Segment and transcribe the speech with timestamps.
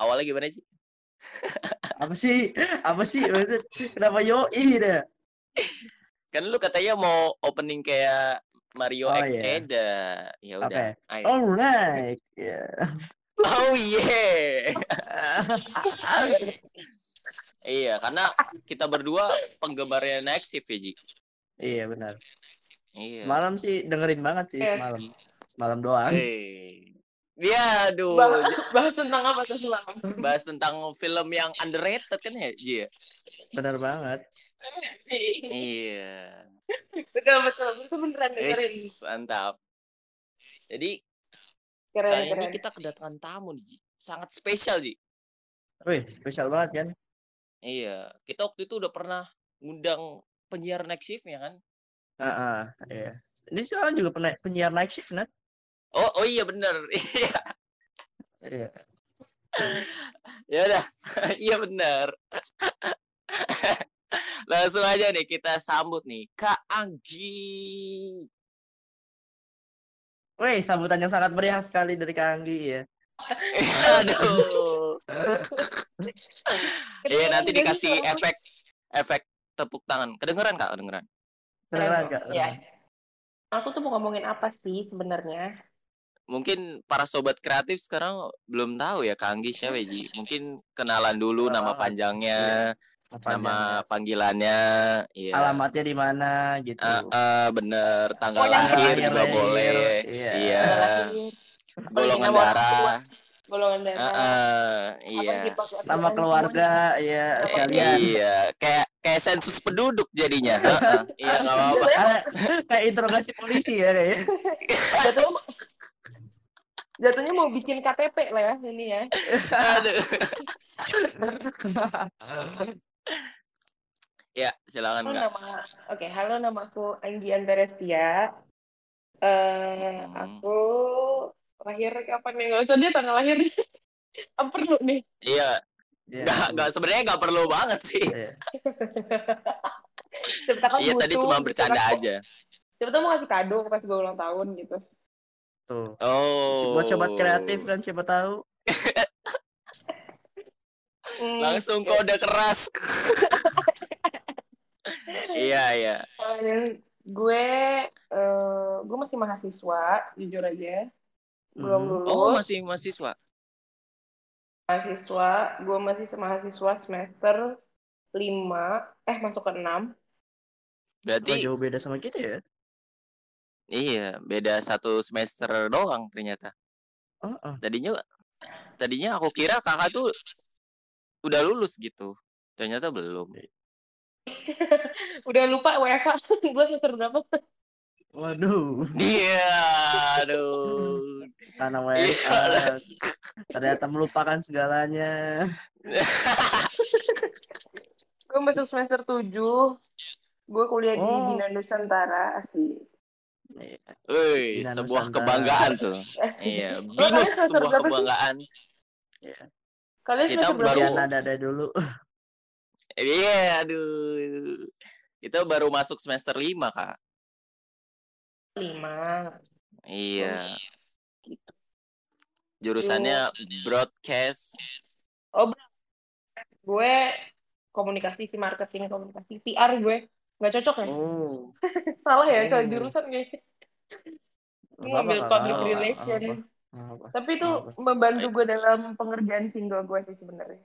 [0.00, 0.64] awalnya gimana sih?
[2.00, 2.56] Apa sih?
[2.80, 3.20] Apa sih?
[3.22, 3.60] Maksud
[3.92, 5.04] kenapa yoi dah?
[6.32, 8.40] Kan lu katanya mau opening kayak
[8.78, 9.60] Mario Oh, X iya.
[9.60, 9.90] Eda.
[10.40, 10.94] Ya udah.
[11.12, 11.24] ayo.
[11.28, 12.20] Alright.
[12.34, 12.64] Ya.
[13.40, 14.68] Oh yeah.
[17.64, 18.28] iya, karena
[18.68, 20.92] kita berdua penggemarnya Next Shift ya, Ji.
[21.56, 22.20] Iya benar.
[22.92, 23.24] Iya.
[23.24, 24.76] Semalam sih dengerin banget sih Iya.
[24.76, 25.00] semalam.
[25.48, 26.12] Semalam doang.
[26.12, 26.89] Hey.
[27.40, 28.44] Dia aduh, Bah-
[28.76, 29.94] bahas tentang apa tuh semalam?
[30.20, 32.84] bahas tentang film yang underrated kan ya, Ji?
[32.84, 32.88] ya?
[33.56, 34.20] Benar banget.
[35.48, 36.36] Iya.
[37.16, 39.56] betul betul itu beneran dengerin Wis, mantap.
[40.68, 41.00] Jadi
[41.90, 43.76] keren kali ini keren kita kedatangan tamu nih, Ji.
[43.96, 44.94] Sangat spesial, Ji.
[45.88, 46.88] Wih, spesial banget kan?
[47.64, 49.24] Iya, kita waktu itu udah pernah
[49.64, 50.20] ngundang
[50.52, 51.56] penyiar Next Shift ya kan?
[52.20, 52.60] Heeh,
[52.92, 53.12] iya.
[53.48, 55.26] Ini soalnya juga pernah penyiar night shift, Nat.
[55.94, 56.74] Oh, oh iya bener.
[56.90, 57.38] Iya.
[58.40, 58.68] Iya.
[60.48, 60.84] Ya udah.
[61.44, 62.06] iya bener.
[64.50, 68.16] Langsung aja nih kita sambut nih Kak Anggi.
[70.40, 72.82] Wih, sambutan yang sangat meriah sekali dari Kak Anggi ya.
[74.00, 74.96] Aduh.
[77.04, 78.34] Iya nanti dikasih efek
[78.96, 80.16] efek tepuk tangan.
[80.16, 80.72] Kedengeran Kak?
[80.72, 81.04] Kedengeran.
[81.68, 82.22] Kedengeran Kak?
[82.32, 82.56] ya.
[83.52, 85.58] aku tuh mau ngomongin apa sih sebenarnya
[86.30, 88.14] Mungkin para sobat kreatif sekarang
[88.46, 90.06] belum tahu ya Kak Anggi siapa ya, Ji.
[90.14, 92.78] Mungkin kenalan dulu nama Oh, panjangnya,
[93.10, 94.60] Apa nama panggilannya,
[95.10, 95.34] iya.
[95.34, 96.30] alamatnya di mana
[96.62, 96.78] gitu.
[96.78, 99.74] Eh, eh, bener tanggal Pokoknya lahir juga lahir, boleh.
[100.06, 100.32] iya.
[100.32, 100.62] Iya.
[101.90, 102.98] Golongan nama darah.
[103.50, 104.78] golongan Eh, darah
[105.10, 105.38] iya.
[105.82, 106.70] Nama keluarga
[107.02, 107.96] ya Nama sekalian.
[107.98, 110.62] Iya, kayak kayak sensus penduduk jadinya.
[110.62, 111.00] Heeh.
[111.18, 111.86] Iya, nggak apa-apa.
[111.90, 112.22] Kayak
[112.70, 114.22] kayak interogasi polisi ya kayaknya.
[117.00, 119.02] Jatuhnya mau- bikin KTP lah ya ini ya
[119.74, 119.96] Aduh.
[124.32, 125.24] Ya, silakan halo Kak.
[125.26, 125.52] nama
[125.90, 128.30] oke halo nama aku Anggi Antarestia
[129.18, 130.16] eh Hmm.
[130.16, 130.58] aku
[131.60, 133.36] lahir kapan nih nggak usah dia tanggal lahir
[134.34, 135.50] apa perlu nih Iya,
[136.06, 136.24] Iya.
[136.24, 138.00] nggak nggak sebenarnya nggak perlu banget sih.
[138.02, 138.30] Iya.
[140.80, 141.92] Iya, tadi cuma gitu bercanda kan.
[141.94, 142.14] aja.
[142.74, 144.76] siapa tahu mau kasih kado pas gue ulang tahun gitu
[145.70, 145.94] Tuh.
[146.02, 146.74] Oh.
[146.74, 148.42] Buat sobat kreatif kan siapa tahu.
[151.12, 152.66] Hmm, Langsung kode keras.
[155.30, 155.96] Iya, iya.
[156.42, 157.46] Dan gue
[157.86, 159.82] eh, gue masih mahasiswa
[160.18, 160.90] jujur aja
[161.54, 161.90] belum Mhm.
[162.02, 163.12] lulus Oh, masih mahasiswa.
[164.66, 165.30] mahasiswa
[165.62, 167.36] gue masih mahasiswa semester
[168.10, 168.66] 5
[169.06, 169.86] eh masuk ke 6 Oh,
[171.06, 172.36] Berarti jauh beda sama kita ya.
[173.70, 176.50] Iya, beda satu semester doang ternyata.
[177.22, 177.54] Oh, oh.
[177.62, 177.94] Tadinya
[178.74, 180.10] tadinya aku kira kakak tuh
[181.22, 182.18] udah lulus gitu.
[182.58, 183.30] Ternyata belum.
[185.28, 186.08] udah lupa WFH
[186.42, 187.20] gue semester berapa
[188.10, 189.54] Waduh, Iya,
[190.26, 191.22] aduh.
[191.58, 192.10] karena Iya.
[192.10, 192.30] WFH
[193.54, 195.46] ternyata melupakan segalanya.
[198.30, 199.30] gue masuk semester 7
[200.50, 201.34] gue kuliah di Oh.
[201.34, 202.89] Bina Nusantara asik Iya.
[203.50, 205.14] Wih, sebuah Nusantara.
[205.26, 205.96] kebanggaan tuh.
[206.40, 208.36] Iya, binus sebuah kebanggaan.
[210.00, 211.68] kalian Kita baru- Bagian nada dulu.
[212.90, 214.66] Iya, aduh.
[215.22, 216.98] Kita baru masuk semester 5, Kak.
[218.58, 219.30] lima
[219.86, 220.58] Iya.
[221.22, 221.52] gitu.
[222.60, 223.30] Jurusannya
[223.62, 224.58] broadcast.
[226.60, 226.92] gue
[227.70, 231.52] komunikasi sih marketing komunikasi PR gue nggak cocok ya Oh.
[232.02, 232.70] salah ya kalau Oh.
[232.70, 233.38] jurusan kayaknya
[234.72, 236.20] Nggak Gue ngambil public relation
[237.10, 237.74] tapi itu Apa?
[237.76, 240.64] membantu gue dalam pengerjaan single gue sih sebenarnya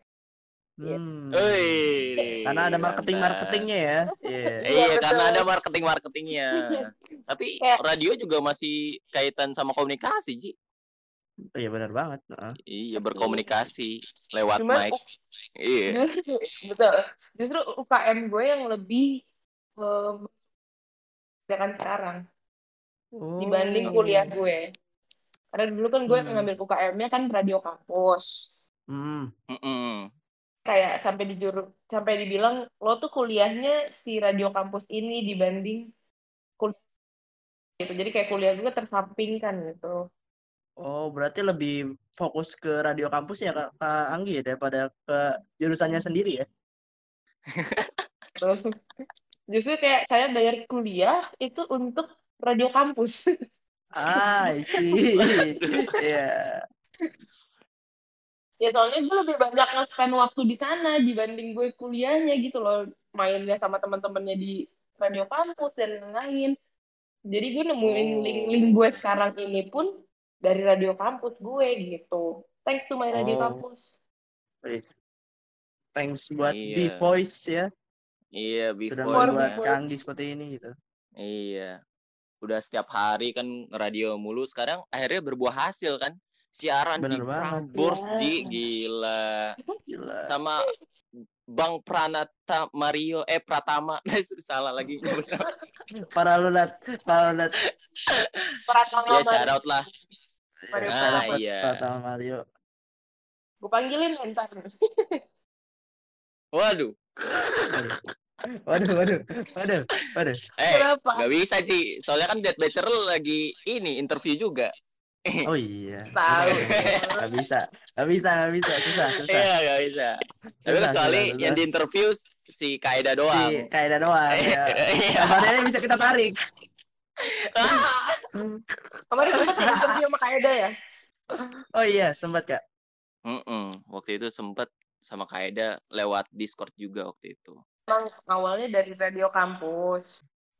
[0.75, 0.99] Iya.
[0.99, 1.31] Hmm.
[1.31, 2.43] Wih.
[2.43, 3.99] Karena ada marketing marketingnya ya.
[4.19, 4.43] Iya.
[4.59, 6.49] Iya, Iya, karena ada marketing marketingnya.
[7.31, 8.75] Tapi Kayak- radio juga masih
[9.07, 10.51] kaitan sama komunikasi, Ji.
[11.55, 12.19] Iya benar banget.
[12.27, 12.53] Heeh.
[12.67, 14.03] Iya, berkomunikasi
[14.35, 14.91] lewat Cuman mic.
[15.55, 16.11] Iya.
[16.69, 16.95] betul
[17.35, 19.07] justru UKM gue yang lebih
[19.77, 20.27] um,
[21.45, 22.17] kan sekarang
[23.15, 23.39] Oh.
[23.39, 24.75] dibanding kuliah gue
[25.53, 26.35] karena dulu kan gue Hmm.
[26.35, 28.51] ngambil UKM-nya kan radio kampus
[28.89, 29.31] Hmm.
[29.47, 30.11] Mm-mm.
[30.65, 35.93] kayak sampai dijuru sampai dibilang lo tuh kuliahnya si radio kampus ini dibanding
[36.59, 36.81] kuliah
[37.79, 40.11] gitu jadi kayak kuliah gue tersampingkan gitu
[40.75, 45.19] Oh, berarti lebih fokus ke radio kampus ya Kak, Kak Anggi ya daripada ke
[45.55, 46.45] jurusannya sendiri ya?
[49.45, 52.09] Justru kayak saya bayar kuliah itu untuk
[52.41, 53.29] radio kampus
[53.95, 54.51] Ah.
[56.03, 56.65] Iya.
[58.55, 63.59] ya soalnya gue lebih banyak nge-spend waktu di sana dibanding gue kuliahnya gitu loh mainnya
[63.59, 64.53] sama teman-temannya di
[64.95, 66.55] radio kampus dan lain-lain
[67.23, 68.21] jadi gue nemuin Oh.
[68.23, 69.99] link-link gue sekarang ini pun
[70.39, 71.67] dari radio kampus gue
[71.99, 73.43] gitu thanks to my radio Oh.
[73.43, 73.99] kampus.
[75.95, 76.75] Thanks buat Iya.
[76.75, 77.65] B Voice ya.
[78.35, 79.63] Iya, Sudah before membuat Voice.
[79.65, 80.69] Kanggi seperti ini gitu.
[81.15, 81.79] Iya.
[82.37, 86.11] Udah setiap hari kan radio mulu sekarang akhirnya berbuah hasil kan.
[86.51, 87.39] Siaran di Bener banget.
[87.71, 88.15] Prambors Iya.
[88.15, 89.55] Ji, gila.
[89.83, 90.17] Gila.
[90.23, 90.59] Sama
[91.45, 94.01] Bang Pranata Mario eh Pratama
[94.41, 94.97] salah lagi
[96.09, 96.73] Para lulat,
[97.03, 97.53] para lulat.
[98.65, 99.83] Pratama ya shout out lah
[100.67, 101.35] Mario Nah, Pratama.
[101.37, 101.59] iya.
[101.61, 102.37] Pratama Mario.
[103.55, 104.49] gue panggilin ntar
[106.49, 106.91] waduh
[108.35, 109.19] Waduh, waduh,
[109.55, 110.35] waduh, waduh.
[110.59, 114.67] eh kenapa nggak bisa Ci soalnya kan Dead Bachelor lagi ini interview juga
[115.47, 115.97] Oh iya.
[116.13, 116.53] tahu
[117.17, 117.59] Gak bisa,
[117.97, 119.33] gak bisa, gak bisa, susah, susah.
[119.33, 120.07] iya nggak bisa
[120.61, 122.07] tapi kecuali susah, yang di interview
[122.45, 124.63] si Kaida doang Si Kaida doang ya.
[124.69, 125.25] Iya.
[125.25, 126.33] Kabarnya bisa kita tarik.
[129.09, 130.69] kemarin sempat interview sama Kaeda ya
[131.73, 132.61] Oh iya, sempat Kak.
[133.25, 133.73] Mm-mm.
[133.89, 134.69] waktu itu sempet
[135.01, 138.03] sama Kaida lewat Discord juga waktu itu emang
[138.35, 140.05] awalnya dari radio kampus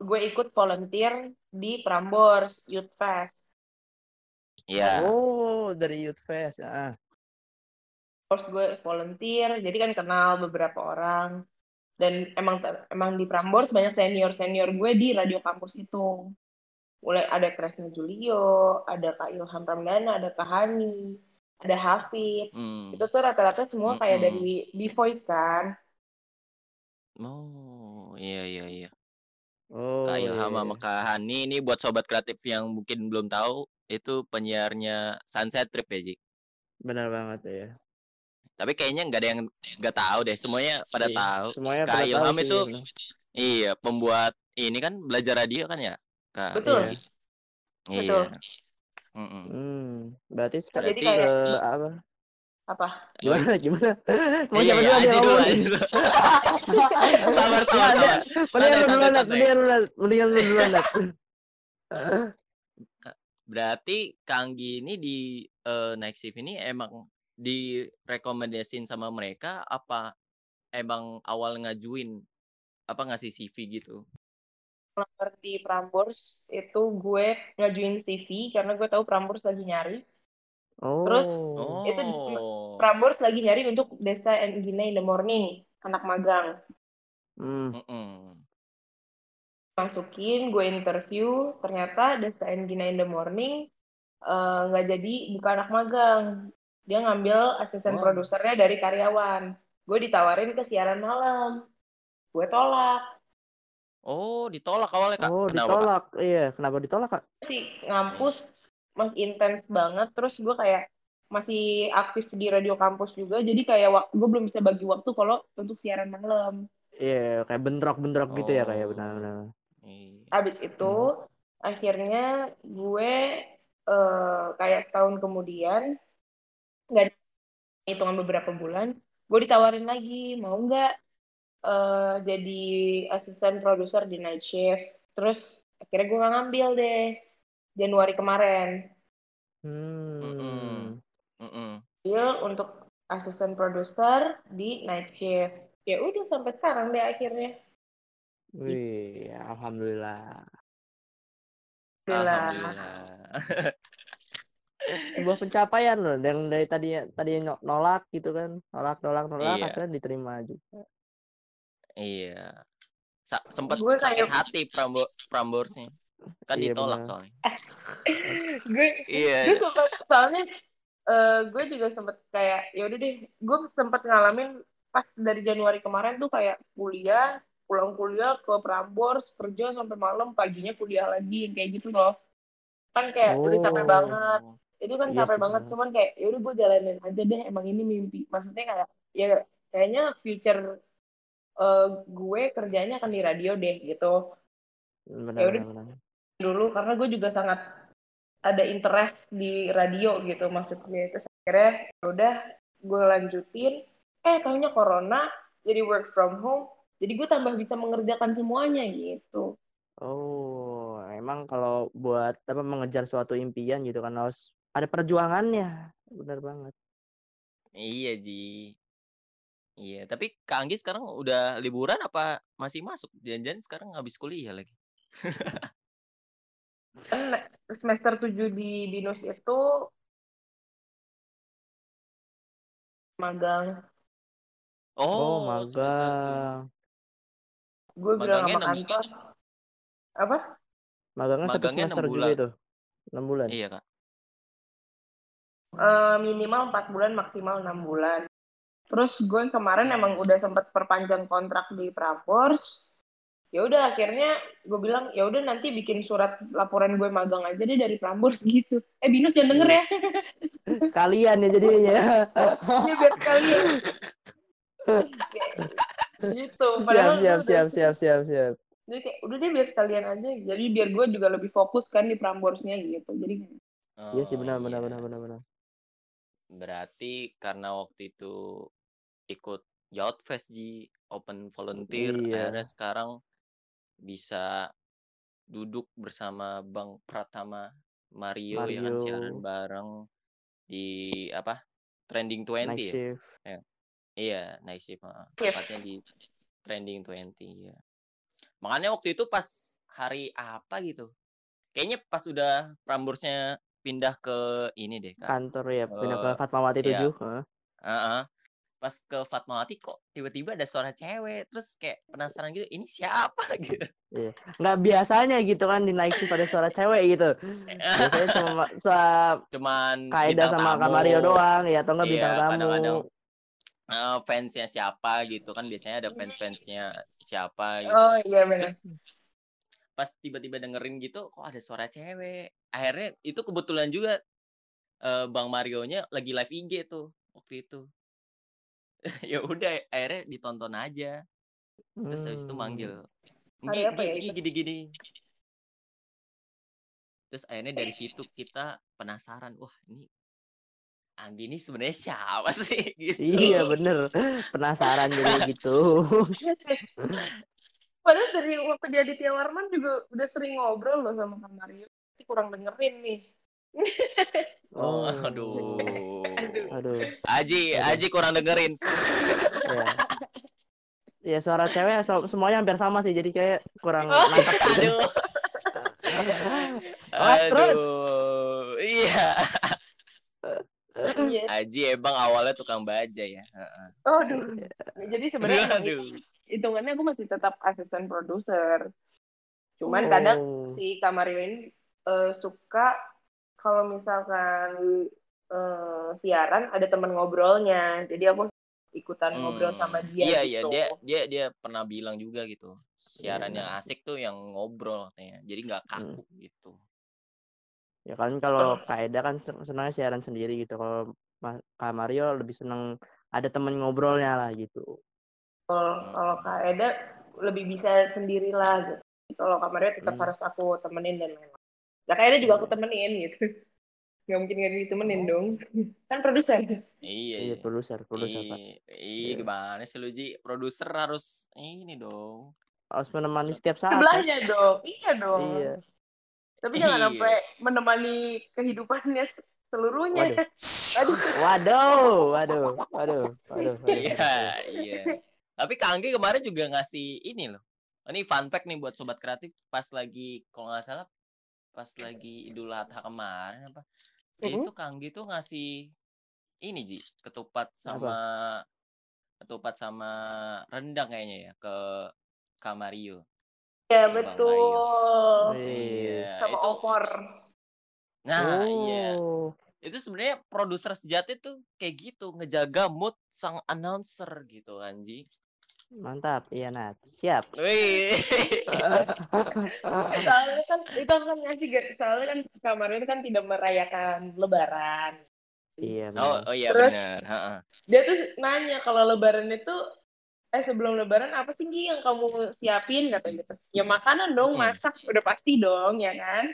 [0.08, 1.14] gue ikut volunteer
[1.62, 3.50] di Prambors Youth Fest
[4.66, 6.60] ya Oh, dari Youth Fest.
[6.62, 6.96] Ah.
[8.28, 11.30] terus gue volunteer jadi kan kenal beberapa orang
[12.00, 12.56] dan emang
[12.94, 15.98] emang di Prambors banyak senior senior gue di radio kampus itu
[17.04, 18.34] mulai ada Kresna Julio
[18.92, 21.16] ada Kak Ilham Ramdana ada Kak Hani
[21.62, 22.92] ada Hafid Hmm.
[22.92, 24.24] itu tuh rata-rata semua kayak Mm-mm.
[24.24, 25.64] dari B Voice kan
[27.20, 28.90] oh iya iya iya
[29.66, 30.06] Oh.
[30.06, 30.62] Kak Ilham iya.
[30.62, 35.86] sama Kak Hani ini buat sobat kreatif yang mungkin belum tahu itu penyiarnya Sunset Trip
[35.90, 36.14] ya Ji.
[36.78, 37.68] Benar banget ya.
[38.56, 39.40] Tapi kayaknya nggak ada yang
[39.82, 40.36] nggak tahu deh.
[40.38, 41.46] Semuanya pada Iya, tahu.
[41.58, 42.84] Semuanya Kak pada tahu Ilham sih, itu benar.
[43.36, 45.94] Iya, pembuat ini kan belajar radio kan ya,
[46.32, 46.52] Kak.
[46.62, 46.78] Betul.
[46.78, 46.94] Iya.
[47.90, 48.00] Iya.
[48.00, 48.24] Betul.
[49.16, 49.44] Mm-mm.
[49.48, 49.92] Hmm,
[50.28, 51.90] berarti sekarang Jadi Berarti kayak ke apa?
[52.66, 52.88] Apa
[53.22, 53.54] Gimana?
[53.62, 53.94] Gimana?
[54.52, 55.78] Mau Iya, siapa iya, dulu nih dulu,
[57.36, 58.18] sabar, sabar, sabar.
[58.52, 59.12] Mendingan lu duluan.
[59.30, 59.84] Mendingan lu, Nat.
[59.94, 60.86] Mendingan lu duluan, Nat.
[63.46, 67.06] Berarti Kanggi ini di eh, Night Shift ini emang
[67.38, 70.18] direkomendasin sama mereka apa
[70.74, 72.18] emang awal ngajuin
[72.90, 74.02] apa ngasih CV gitu?
[75.38, 80.02] Di Prambors itu gue ngajuin CV karena gue tahu Prambors lagi nyari
[80.80, 81.04] Oh.
[81.04, 81.84] Terus, Oh.
[81.84, 82.02] Itu
[82.76, 86.60] Prambors lagi nyari untuk Desa and Gina in the Morning anak magang
[87.36, 87.72] Hmm.
[87.72, 88.36] Mm-mm.
[89.76, 93.68] masukin gue interview ternyata Desa and Gina in the Morning
[94.22, 96.22] eh, nggak jadi bukan anak magang
[96.82, 98.02] dia ngambil asisten Wah.
[98.02, 99.52] produsernya dari karyawan
[99.84, 101.64] gue ditawarin ke siaran malam
[102.32, 103.04] gue tolak
[104.06, 105.30] Oh, ditolak awalnya Kak.
[105.34, 105.74] Oh, Kenapa, Kak?
[105.74, 106.04] ditolak.
[106.22, 107.22] Iya, kenapa ditolak, Kak?
[107.42, 108.36] sih ngampus
[108.98, 110.82] mas intens banget terus gue kayak
[111.34, 115.36] masih aktif di radio kampus juga jadi kayak wak- gue belum bisa bagi waktu kalau
[115.60, 116.54] untuk siaran malam
[116.96, 118.90] Iya, kayak bentrok-bentrok gitu ya, kayak Oh.
[118.92, 119.36] benar-benar.
[119.84, 120.24] Iya.
[120.34, 120.84] Habis itu
[121.68, 122.18] akhirnya
[122.78, 123.10] gue
[123.90, 125.82] eh, kayak setahun kemudian
[126.90, 127.06] nggak
[127.88, 128.88] hitungan beberapa bulan
[129.30, 130.90] gue ditawarin lagi mau nggak
[131.66, 132.62] eh, jadi
[133.16, 134.84] asisten produser di night shift
[135.16, 135.38] terus
[135.82, 137.02] akhirnya gue nggak ngambil deh
[137.76, 138.90] Januari kemarin
[139.60, 140.22] Hmm.
[140.22, 141.00] Mm-mm.
[141.38, 141.70] Mm-mm.
[142.02, 142.68] ambil untuk
[143.06, 147.60] asisten produser di night shift ya udah sampai sekarang deh akhirnya
[148.56, 150.40] Wih, alhamdulillah.
[152.08, 152.72] Alhamdulillah.
[152.72, 153.74] Alhamdulillah.
[155.18, 159.64] Sebuah pencapaian loh, yang dari tadi tadi no- nolak gitu kan, nolak, nolak, nolak, Iya.
[159.66, 160.86] akhirnya diterima juga.
[161.98, 162.64] Iya.
[163.26, 165.90] Sa- sempet Gue sakit kayak- hati Prambo Pramborsnya.
[166.46, 167.06] Kan Iya, ditolak benar.
[167.06, 167.32] soalnya.
[168.74, 169.38] gue Iya.
[169.50, 170.42] gue sempet soalnya
[171.06, 174.50] eh, gue juga sempet kayak ya udah deh gue sempet ngalamin
[174.94, 180.70] pas dari Januari kemarin tuh kayak kuliah pulang kuliah ke Prambors kerja sampai malam paginya
[180.78, 182.14] kuliah lagi kayak gitu loh
[182.94, 183.90] kan kayak udah capek Oh.
[183.90, 184.40] banget
[184.76, 187.82] itu kan Iya capek banget cuman kayak ya udah gue jalanin aja deh emang ini
[187.82, 188.88] mimpi maksudnya kayak
[189.18, 189.26] ya
[189.74, 190.60] kayaknya future
[191.58, 194.32] eh, gue kerjanya akan di radio deh gitu
[195.06, 195.62] Benar, Ya udah.
[196.36, 197.60] Dulu karena gue juga sangat
[198.44, 202.34] ada interest di radio gitu maksudnya itu akhirnya ya udah
[202.84, 203.74] gue lanjutin
[204.22, 205.26] eh tahunya corona
[205.64, 206.68] jadi work from home
[207.00, 209.56] jadi gue tambah bisa mengerjakan semuanya gitu
[209.96, 215.88] Oh, emang kalau buat apa mengejar suatu impian gitu kan harus ada perjuangannya.
[216.12, 216.74] Benar banget.
[217.72, 218.76] Iya, Ji.
[219.76, 223.08] Iya, tapi Kak Anggi sekarang udah liburan apa masih masuk?
[223.24, 224.76] Jangan-jangan sekarang habis kuliah lagi.
[226.96, 227.36] Kan
[227.68, 229.58] semester 7 di BINUS itu
[233.20, 233.84] magang.
[234.96, 236.72] Oh, Oh, magang.
[237.96, 239.04] Gue bilang sama kantor.
[240.16, 240.38] Apa?
[241.16, 242.48] Magangnya satu semester juga itu.
[243.12, 243.48] 6 bulan.
[243.48, 243.84] Iya, Kak.
[245.76, 248.24] Eh, minimal 4 bulan, maksimal 6 bulan.
[248.86, 252.85] Terus gue kemarin emang udah sempet perpanjang kontrak di Prapors.
[253.54, 254.36] Ya udah akhirnya
[254.66, 258.82] gue bilang ya udah nanti bikin surat laporan gue magang aja deh dari Prambors gitu.
[259.00, 259.82] Eh Binus jangan denger ya.
[260.90, 261.98] Sekalian ya jadinya.
[262.84, 263.62] Dia biar sekalian.
[266.36, 266.66] gitu.
[266.66, 268.52] siap, Padahal siap, siap, siap, siap, siap.
[268.86, 270.28] Jadi kayak udah deh biar sekalian aja.
[270.46, 273.14] Jadi biar gue juga lebih fokus kan di Pramborsnya gitu.
[273.14, 273.46] Jadi
[273.96, 275.40] Iya sih Oh, benar, benar, benar, benar, benar.
[276.46, 278.62] Berarti karena waktu itu
[279.26, 282.52] ikut Yacht Fest Ji, open volunteer, Iya.
[282.52, 283.10] akhirnya sekarang
[284.00, 284.70] bisa
[285.46, 287.70] duduk bersama Bang Pratama
[288.12, 289.44] Mario, ya kan siaran Mario.
[289.44, 289.90] bareng
[290.66, 290.86] di
[291.30, 291.62] apa?
[292.06, 292.94] Trending 20 Night ya?
[292.94, 293.22] shift.
[294.16, 295.26] Iya, night shift, heeh.
[295.36, 295.52] Shift.
[295.52, 295.94] Tepatnya di
[296.64, 297.76] Trending 20 ya.
[298.64, 301.12] Makanya waktu itu pas hari apa gitu.
[301.76, 305.28] Kayaknya pas udah Pramborsnya pindah ke ini deh, Kak.
[305.28, 307.06] Kantor ya, pindah ke Fatmawati iya.
[307.06, 307.12] 7.
[307.12, 307.42] heeh.
[307.84, 308.20] Heeh.
[308.76, 313.86] Pas ke Fatmawati kok tiba-tiba ada suara cewek, terus kayak penasaran gitu, ini siapa gitu.
[314.60, 317.28] Nggak biasanya gitu kan di night shift ada suara cewek gitu.
[317.40, 319.04] Biasanya cuma sama
[319.52, 322.50] Cuman Kaida sama tamu, Kak Mario doang ya atau enggak Iya, bintang tamu.
[322.52, 322.96] kadang-kadang.
[323.86, 326.84] eh, fansnya siapa gitu kan biasanya ada fans-fansnya
[327.22, 327.94] siapa gitu.
[327.94, 328.66] oh iya benar.
[328.66, 328.76] Terus
[329.96, 332.52] pas tiba-tiba dengerin gitu kok ada suara cewek.
[332.74, 334.20] Akhirnya itu kebetulan juga
[335.00, 337.88] eh, Bang Mario-nya lagi live IG tuh waktu itu.
[339.32, 341.22] ya udah akhirnya ditonton aja.
[342.08, 342.60] Terus habis itu Hmm.
[342.62, 342.92] manggil.
[343.66, 344.32] Hari Gi, apa gi, ya gi, itu?
[344.36, 344.76] gini-gini.
[347.30, 350.06] Terus akhirnya dari situ kita penasaran, wah ini
[351.16, 353.24] Anggi ini sebenarnya siapa sih gitu.
[353.24, 354.12] Iya bener
[354.52, 356.04] penasaran jadi gitu.
[358.04, 361.88] Padahal dari waktu di Aditya Warman juga udah sering ngobrol loh sama Kak Mario.
[361.88, 363.18] Tapi kurang dengerin nih.
[364.76, 365.24] Oh, Oh.
[365.24, 366.25] aduh.
[366.76, 367.00] Aduh.
[367.26, 367.88] Aji, Aduh.
[367.90, 368.76] Aji kurang dengerin.
[369.66, 369.86] Ya.
[371.26, 374.30] Ya suara cewek so- semuanya hampir sama sih jadi kayak kurang Oh.
[374.30, 374.46] gitu.
[374.70, 374.98] Aduh.
[377.50, 377.74] Terus.
[377.74, 378.76] Aduh.
[378.78, 379.28] Iya.
[380.96, 381.44] Iya.
[381.60, 383.44] Aji emang awalnya tukang baja ya.
[383.44, 383.88] Heeh.
[384.00, 384.56] Aduh.
[385.12, 385.76] Jadi sebenarnya
[386.52, 388.88] hitungannya aku masih tetap asisten produser.
[389.76, 390.72] Cuman kadang Oh.
[390.72, 391.68] si Kak Mario ini
[392.08, 392.96] eh, suka
[393.60, 394.72] kalau misalkan
[395.52, 398.06] eh, siaran ada teman ngobrolnya.
[398.10, 398.42] Jadi aku
[398.96, 399.80] ikutan ngobrol Hmm.
[399.80, 400.70] sama dia Iya, iya, gitu.
[400.72, 402.72] dia dia dia pernah bilang juga gitu.
[402.96, 405.44] Siaran yang asik tuh yang ngobrol katanya.
[405.44, 406.70] Jadi nggak kaku gitu.
[408.06, 410.78] Ya kan kalau Kak Eda kan sen- senangnya siaran sendiri gitu.
[410.78, 411.12] Kalau
[411.76, 412.96] Kak Mario lebih seneng
[413.34, 415.02] ada temen ngobrolnya lah gitu.
[415.66, 416.88] Kalau kalau Kak Eda
[417.42, 419.02] lebih bisa sendirilah gitu.
[419.34, 420.22] Kalau Kak Mario tetap Hmm.
[420.22, 421.60] harus aku temenin dan lain-lain.
[422.06, 423.65] Nah, Kak Eda juga aku temenin gitu.
[424.26, 425.26] Nggak mungkin nggak ditemenin Oh.
[425.28, 425.46] dong.
[426.10, 426.58] Kan produser.
[426.62, 427.54] Iya, Iya iya.
[427.56, 428.58] produser, produser Pak.
[428.58, 430.34] Iya, iya, gimana sih lu Ji?
[430.36, 432.50] Produser harus ini dong.
[432.86, 433.94] Harus menemani setiap saat.
[433.94, 433.98] Pak.
[433.98, 434.76] Sebelahnya dong.
[434.82, 435.42] Iya dong.
[435.56, 435.74] Iya.
[436.56, 437.06] Tapi jangan Iya.
[437.06, 438.16] sampai menemani
[438.52, 440.24] kehidupannya se- seluruhnya.
[440.34, 440.46] Waduh.
[441.00, 441.18] Aduh.
[441.36, 443.74] Waduh, waduh, waduh, waduh.
[443.76, 443.94] waduh.
[443.94, 444.32] Iya,
[444.66, 445.00] iya.
[445.52, 447.62] Tapi Kang Anggi kemarin juga ngasih ini loh.
[448.06, 451.06] Ini fun fact nih buat sobat kreatif pas lagi kalau nggak salah
[451.70, 453.82] pas lagi Idul Adha kemarin apa?
[454.42, 454.62] Mhm.
[454.62, 455.88] Itu Kang Anggi tuh ngasih
[456.64, 458.16] ini Ji, ketupat sama
[459.36, 460.12] ketupat sama
[460.72, 461.76] rendang kayaknya ya ke
[462.60, 463.24] Kak Mario.
[463.92, 465.54] Ya betul.
[465.60, 466.40] Iya.
[466.42, 467.04] Sama itu opor.
[468.26, 469.14] nah iya.
[469.14, 469.54] Oh.
[469.78, 475.28] Itu sebenarnya produser sejati tuh kayak gitu, ngejaga mood sang announcer gitu Anji.
[475.86, 476.98] Mantap, iya Nat.
[477.06, 477.54] Siap.
[477.62, 478.10] Wih.
[480.26, 485.14] Soalnya kan itu kan ngasih soalnya kan kemarin kan tidak merayakan Lebaran.
[485.76, 486.48] Iya, Oh, benar.
[486.48, 487.20] oh iya Terus- benar.
[487.22, 487.56] heeh.
[487.86, 489.74] Dia tuh nanya kalau Lebaran itu
[490.50, 493.54] eh sebelum Lebaran apa sih Gi yang kamu siapin kata gitu.
[493.70, 494.62] Ya makanan dong, Hmm.
[494.66, 496.44] masak udah pasti dong ya kan.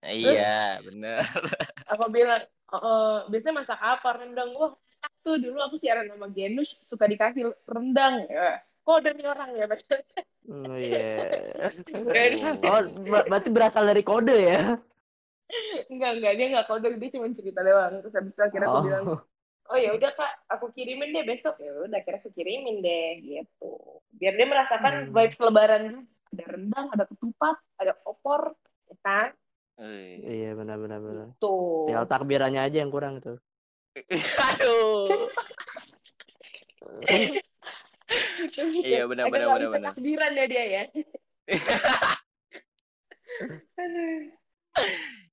[0.00, 1.20] Iya, benar.
[1.92, 2.40] Aku bilang
[2.72, 4.72] "Oh, biasanya masak apa rendang wah
[5.20, 9.66] tuh dulu aku siaran sama Genus suka dikasih rendang ya kok dari orang ya
[10.50, 11.30] Oh, iya.
[12.10, 14.80] Dari- Oh, ber- berarti berasal dari kode ya?
[15.86, 18.84] enggak enggak dia enggak kode dia cuma cerita doang terus habis itu akhirnya aku Oh.
[18.86, 19.04] bilang
[19.66, 23.70] oh ya udah kak aku kirimin deh besok ya udah kira aku kirimin deh gitu
[24.14, 25.10] biar dia merasakan Hmm.
[25.10, 25.84] vibes lebaran
[26.30, 28.54] ada rendang ada ketupat ada opor
[28.86, 29.28] ya kan
[29.80, 30.20] Eh.
[30.20, 31.28] Iya benar benar benar.
[31.38, 33.40] tuh Tinggal takbirannya aja yang kurang tuh.
[34.54, 35.24] Aduh.
[38.82, 39.90] Iya, benar, benar, benar, benar.
[39.94, 40.82] takbiran ya dia ya.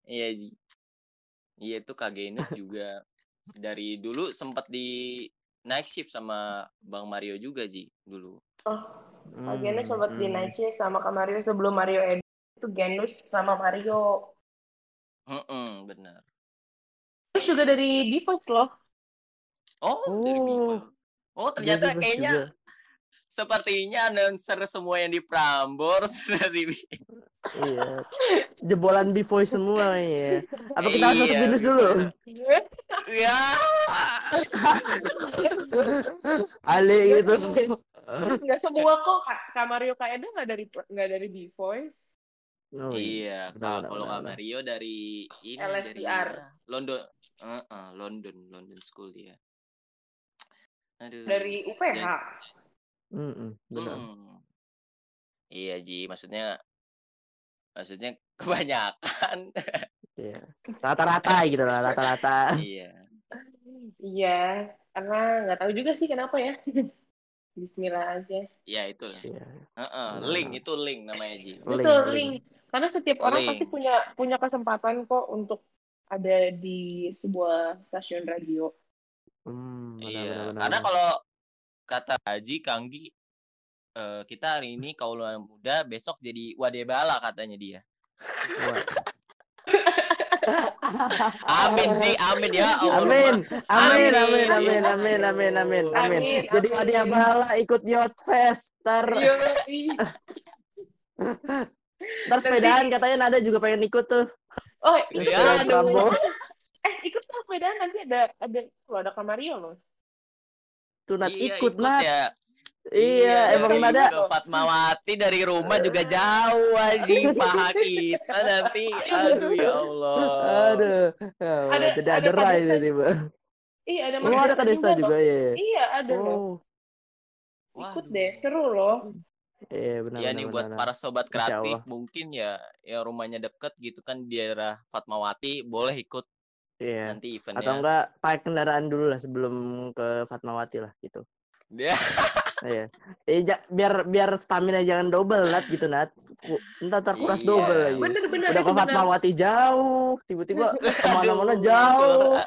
[0.08, 0.50] Iya Ji.
[1.58, 3.02] Iya itu Kak Genus juga
[3.58, 5.26] dari dulu sempat di
[5.66, 8.38] night shift sama Bang Mario juga Ji dulu.
[8.64, 10.34] Kak Genus Hmm, sempat di hmm.
[10.34, 12.26] night shift sama Kak Mario sebelum Mario edit
[12.58, 14.32] itu Genus sama Mario
[15.28, 16.24] Heeh, benar.
[17.36, 18.70] Genus juga dari B-Voice loh
[19.84, 20.46] Oh, dari Oh.
[20.48, 20.78] Biva.
[21.38, 22.42] Oh, Dia ternyata kayaknya juga.
[23.38, 26.66] Sepertinya announcer semua yang di Prambors dari
[27.48, 28.04] Iya.
[28.60, 30.44] Jebolan B-Voice semua ya.
[30.76, 31.88] Apa kita harus masuk Iya, binus dulu?
[33.08, 33.40] Ya.
[36.66, 37.34] Ale gitu.
[38.44, 42.00] nggak semua kok Kak, Kak Mario Kak Eda nggak dari nggak dari B-Voice
[42.68, 44.28] Oh, iya, Benar, kalau kalau.
[44.28, 46.28] Mario dari ini dari LSPR.
[46.36, 46.52] mana?
[46.68, 47.00] London.
[47.40, 49.40] Heeh, London, London School dia.
[51.00, 51.24] Aduh.
[51.24, 52.57] dari UPH Jadi-
[53.14, 53.96] Mm-mm, benar.
[53.98, 54.38] Hmm.
[55.48, 56.60] Iya Ji, maksudnya
[57.76, 58.10] maksudnya
[58.40, 59.38] kebanyakan.
[60.18, 60.40] Iya.
[60.82, 62.58] Rata-rata gitu lah, rata-rata.
[62.58, 62.90] iya.
[64.02, 64.38] iya
[64.94, 66.54] karena nggak tahu juga sih kenapa ya
[67.58, 69.22] Bismillah aja Iya itu lah.
[69.22, 69.46] Iya.
[69.78, 70.30] Heeh, Benar.
[70.34, 71.54] link itu link namanya Ji.
[71.62, 72.16] Betul link.
[72.18, 72.34] link
[72.68, 73.50] karena setiap orang Link.
[73.50, 75.60] pasti punya punya kesempatan kok untuk
[76.12, 78.68] ada di sebuah stasiun radio
[79.48, 81.08] Hmm, benar, Iya, benar, benar, karena kalau
[81.88, 83.08] kata Haji Kanggi
[83.96, 87.80] eh, kita hari ini kaulah muda, besok jadi wadebala katanya dia.
[91.48, 93.42] Amin Ji, amin ya Allah.
[93.68, 94.16] Amin, amin, Amin.
[94.16, 94.88] amin, amin, amin,
[95.22, 95.86] amin, amin, amin.
[95.92, 96.78] Amin, Jadi amin.
[96.78, 98.72] Wadia Bala ikut Yacht Fest.
[98.84, 99.06] Ntar,
[102.40, 104.26] sepedaan katanya Nada juga pengen ikut tuh.
[104.86, 105.68] oh Ya, sepedaan aduh.
[105.68, 106.22] Prambors.
[106.88, 109.76] eh ikut sepedaan nanti ada ada loh ada Kamario loh
[111.08, 112.02] Tuh Nat Iya, ikut, Nat.
[112.04, 112.22] ya.
[112.88, 114.28] Iya, emang dari Nada.
[114.28, 118.88] Fatmawati dari rumah juga jauh Haji paha kita nanti.
[118.92, 120.20] Aduh ya Allah.
[120.72, 121.08] Aduh.
[121.38, 123.08] Ya Allah, Ada- jadi ada ada rai tiba-tiba.
[123.84, 125.20] iya ada Oh, ada Kadesta juga loh.
[125.22, 125.40] ya.
[125.54, 126.54] iya ada loh Oh.
[127.78, 128.14] ikut Waduh.
[128.14, 128.98] deh seru loh
[129.68, 130.78] Iya, benar Ya benar, nih benar, buat benar.
[130.78, 136.24] para sobat kreatif mungkin ya yang rumahnya deket gitu kan di daerah Fatmawati boleh ikut
[136.78, 137.10] Iya.
[137.10, 137.74] nanti Atau eventnya.
[137.74, 139.56] enggak pakai kendaraan dulu lah sebelum
[139.92, 141.26] ke Fatmawati lah gitu.
[141.70, 141.94] Ya,
[142.64, 142.86] Iya.
[143.24, 146.10] Eh, ja- biar biar stamina jangan double Nat gitu Nat.
[146.80, 147.48] Entar ntar kuras Iya.
[147.48, 148.00] double lagi.
[148.00, 150.68] bener bener Udah ke bener Fatmawati jauh, tiba-tiba
[151.04, 152.38] ke mana-mana jauh.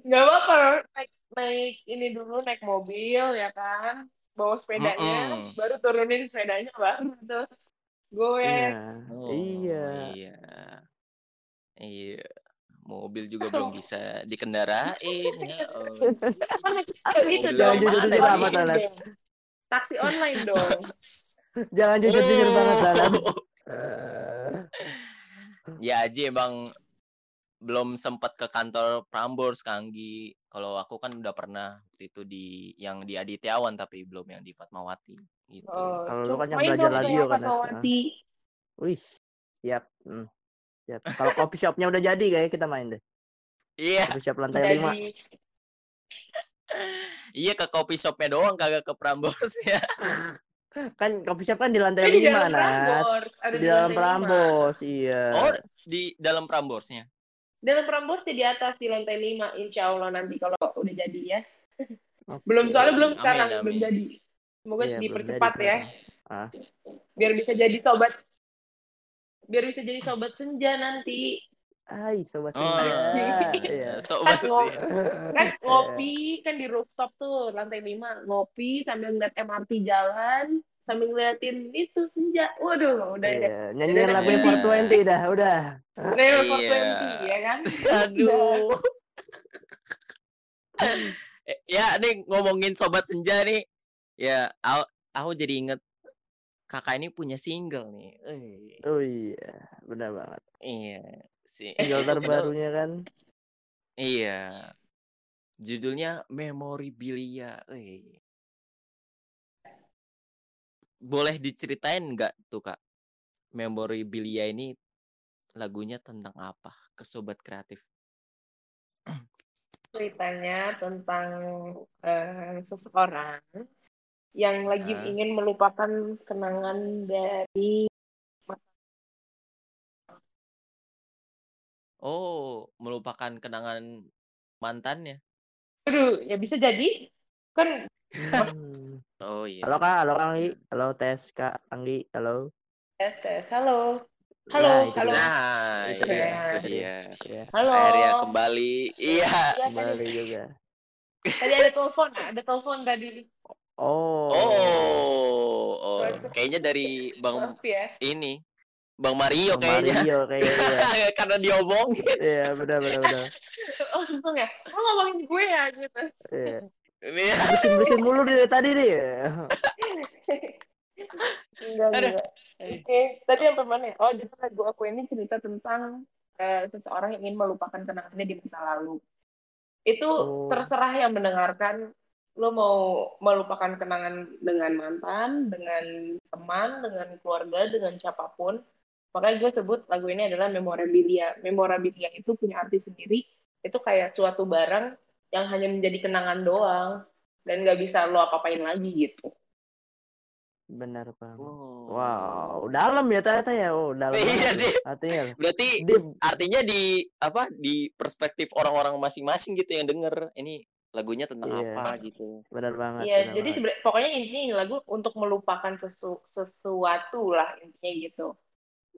[0.00, 0.56] nggak apa-apa
[0.90, 5.52] naik naik ini dulu naik mobil ya kan bawa sepedanya Mm-mm.
[5.52, 7.44] baru turunin sepedanya baru tuh
[8.08, 8.72] gue Iya.
[9.10, 9.84] Oh, Iya.
[11.78, 12.28] Iya.
[12.88, 15.68] Mobil juga belum bisa dikendarain ya.
[15.76, 16.80] Allah.
[17.28, 18.20] itu Mobil dong taksi nih?
[18.24, 18.94] online dong.
[19.68, 20.80] taksi online dong
[21.76, 23.14] Jangan jujur-jujur banget lah Nat.
[23.18, 23.34] Oh.
[25.82, 26.70] Ya Aji emang
[27.58, 30.38] belum sempat ke kantor Prambors Kanggi.
[30.46, 34.54] Kalau aku kan udah pernah waktu itu di yang di Adityawan tapi belum yang di
[34.54, 35.18] Fatmawati
[35.50, 35.66] gitu.
[35.66, 37.50] oh, Kalau lu kan yang belajar radio kan, Nat.
[37.50, 37.98] Fatmawati.
[38.78, 39.02] Wih,
[39.66, 39.84] siap.
[40.06, 40.30] Hmm.
[40.88, 41.04] Siap.
[41.06, 43.02] Kalau coffee shopnya udah jadi kayak kita main deh.
[43.76, 44.90] Iya, Coffee shop lantai lima.
[44.90, 45.12] jadi
[47.34, 49.78] iya ke coffee shopnya doang kagak ke Prambors ya.
[50.94, 52.48] Kan coffee shop kan di lantai Eh, di lima.
[52.48, 53.96] Prambors ada Di dalam lima.
[53.96, 55.22] Prambos, iya.
[55.34, 57.04] Oh, di dalam Pramborsnya.
[57.58, 61.40] dalam Prambors di atas di lantai 5 insya Allah nanti kalau udah jadi ya
[62.24, 62.46] Oke.
[62.46, 63.60] belum soalnya belum Amin, sekarang amin.
[63.60, 64.04] belum jadi
[64.62, 65.76] semoga Iya, dipercepat jadi ya.
[66.28, 66.48] Ah.
[67.12, 68.14] biar bisa jadi sobat
[69.48, 71.40] biar bisa jadi sobat senja nanti
[71.84, 72.84] Hai, sobat Oh, senja.
[72.84, 73.48] iya.
[73.56, 73.92] Iya.
[74.04, 74.36] Sobat.
[74.36, 74.76] Kan ngo-
[75.32, 81.72] kan ngopi kan di rooftop tuh lantai 5 ngopi sambil ngeliat MRT jalan sambil ngeliatin
[81.72, 84.52] itu senja waduh udah deh Iya, nyanyiin lagunya udah.
[84.84, 85.58] 420 dah, udah.
[86.12, 86.80] Rail for Iya.
[87.16, 87.58] 20 ya kan
[88.04, 88.68] Aduh.
[91.48, 93.64] Eh, ya nih ngomongin sobat senja nih.
[94.14, 95.80] Ya, aku, aku jadi inget
[96.68, 98.12] kakak ini punya single nih.
[98.84, 99.56] Oh iya,
[99.88, 100.42] benar banget.
[100.60, 101.00] iya.
[101.42, 102.90] Si, Single terbarunya kan.
[103.96, 104.68] Iya.
[105.58, 107.64] Judulnya Memorabilia.
[107.72, 108.20] Eh.
[111.00, 112.78] Boleh diceritain nggak tuh kak?
[113.56, 114.76] Memorabilia ini
[115.56, 116.70] lagunya tentang apa?
[116.92, 117.80] Ke sobat kreatif.
[119.88, 121.28] ceritanya tentang
[122.04, 123.40] eh, seseorang
[124.36, 125.04] yang lagi Ah.
[125.04, 125.90] ingin melupakan
[126.24, 127.88] kenangan dari
[131.98, 134.06] Oh, melupakan kenangan
[134.62, 135.18] mantannya.
[135.90, 137.10] Aduh, ya bisa jadi
[137.52, 137.90] kan.
[139.18, 139.66] Oh iya.
[139.66, 140.54] Halo Kak, halo Anggi.
[140.70, 142.54] Halo Tes Kak Anggi, halo.
[142.94, 144.06] tes tes halo
[144.50, 145.18] halo Nah, itu halo dia.
[145.18, 146.30] Nah, Itu iya, dia.
[146.54, 146.94] itu dia.
[147.26, 148.74] Ya, halo Akhirnya kembali.
[148.94, 149.26] Iya.
[149.58, 150.42] Iya, kembali juga.
[151.26, 153.06] tadi ada telepon ada telepon tadi
[153.78, 154.26] Oh.
[154.34, 155.98] Oh, oh.
[156.34, 158.42] Kayaknya dari Bang maaf ya ini.
[158.98, 159.94] Bang Mario Bang kayaknya.
[160.02, 161.06] Mario kayaknya.
[161.18, 162.02] Karena diomongin.
[162.18, 163.26] Iya, benar benar benar.
[163.94, 166.02] oh langsung ya lo ngomongin gue ya gitu
[166.34, 166.58] Iya.
[166.98, 167.34] Ini ya.
[167.54, 168.90] Bersin-bersin mulu nih dari tadi nih.
[171.58, 172.26] enggak enggak
[172.58, 173.94] oke tadi yang mana ya?
[174.02, 176.02] oh jadi lagu aku ini cerita tentang
[176.38, 178.98] eh, seseorang yang ingin melupakan kenangannya di masa lalu
[179.86, 180.50] itu Oh.
[180.50, 181.94] terserah yang mendengarkan
[182.38, 182.76] lo mau
[183.18, 185.84] melupakan kenangan dengan mantan dengan
[186.30, 188.62] teman dengan keluarga dengan siapa pun
[189.10, 193.26] makanya gue sebut lagu ini adalah memorabilia memorabilia itu punya arti sendiri
[193.66, 194.94] itu kayak suatu barang
[195.34, 196.90] yang hanya menjadi kenangan doang
[197.42, 199.34] dan nggak bisa lo apa-apain lagi gitu
[200.68, 201.40] Benar, Bang.
[201.40, 201.96] Oh.
[201.96, 203.72] Wow, dalam ya ternyata ya.
[203.72, 204.72] Oh, dalam Iya, banget ya.
[204.84, 205.22] Artinya.
[205.40, 206.04] Berarti Deep.
[206.20, 206.80] artinya di
[207.24, 211.74] apa di perspektif orang-orang masing-masing gitu yang denger ini lagunya tentang Iya.
[211.74, 212.40] apa gitu.
[212.48, 213.04] Benar banget.
[213.04, 213.54] Iya, benar jadi banget.
[213.54, 218.26] sebenarnya pokoknya intinya ini lagu untuk melupakan sesu- sesuatu lah intinya gitu.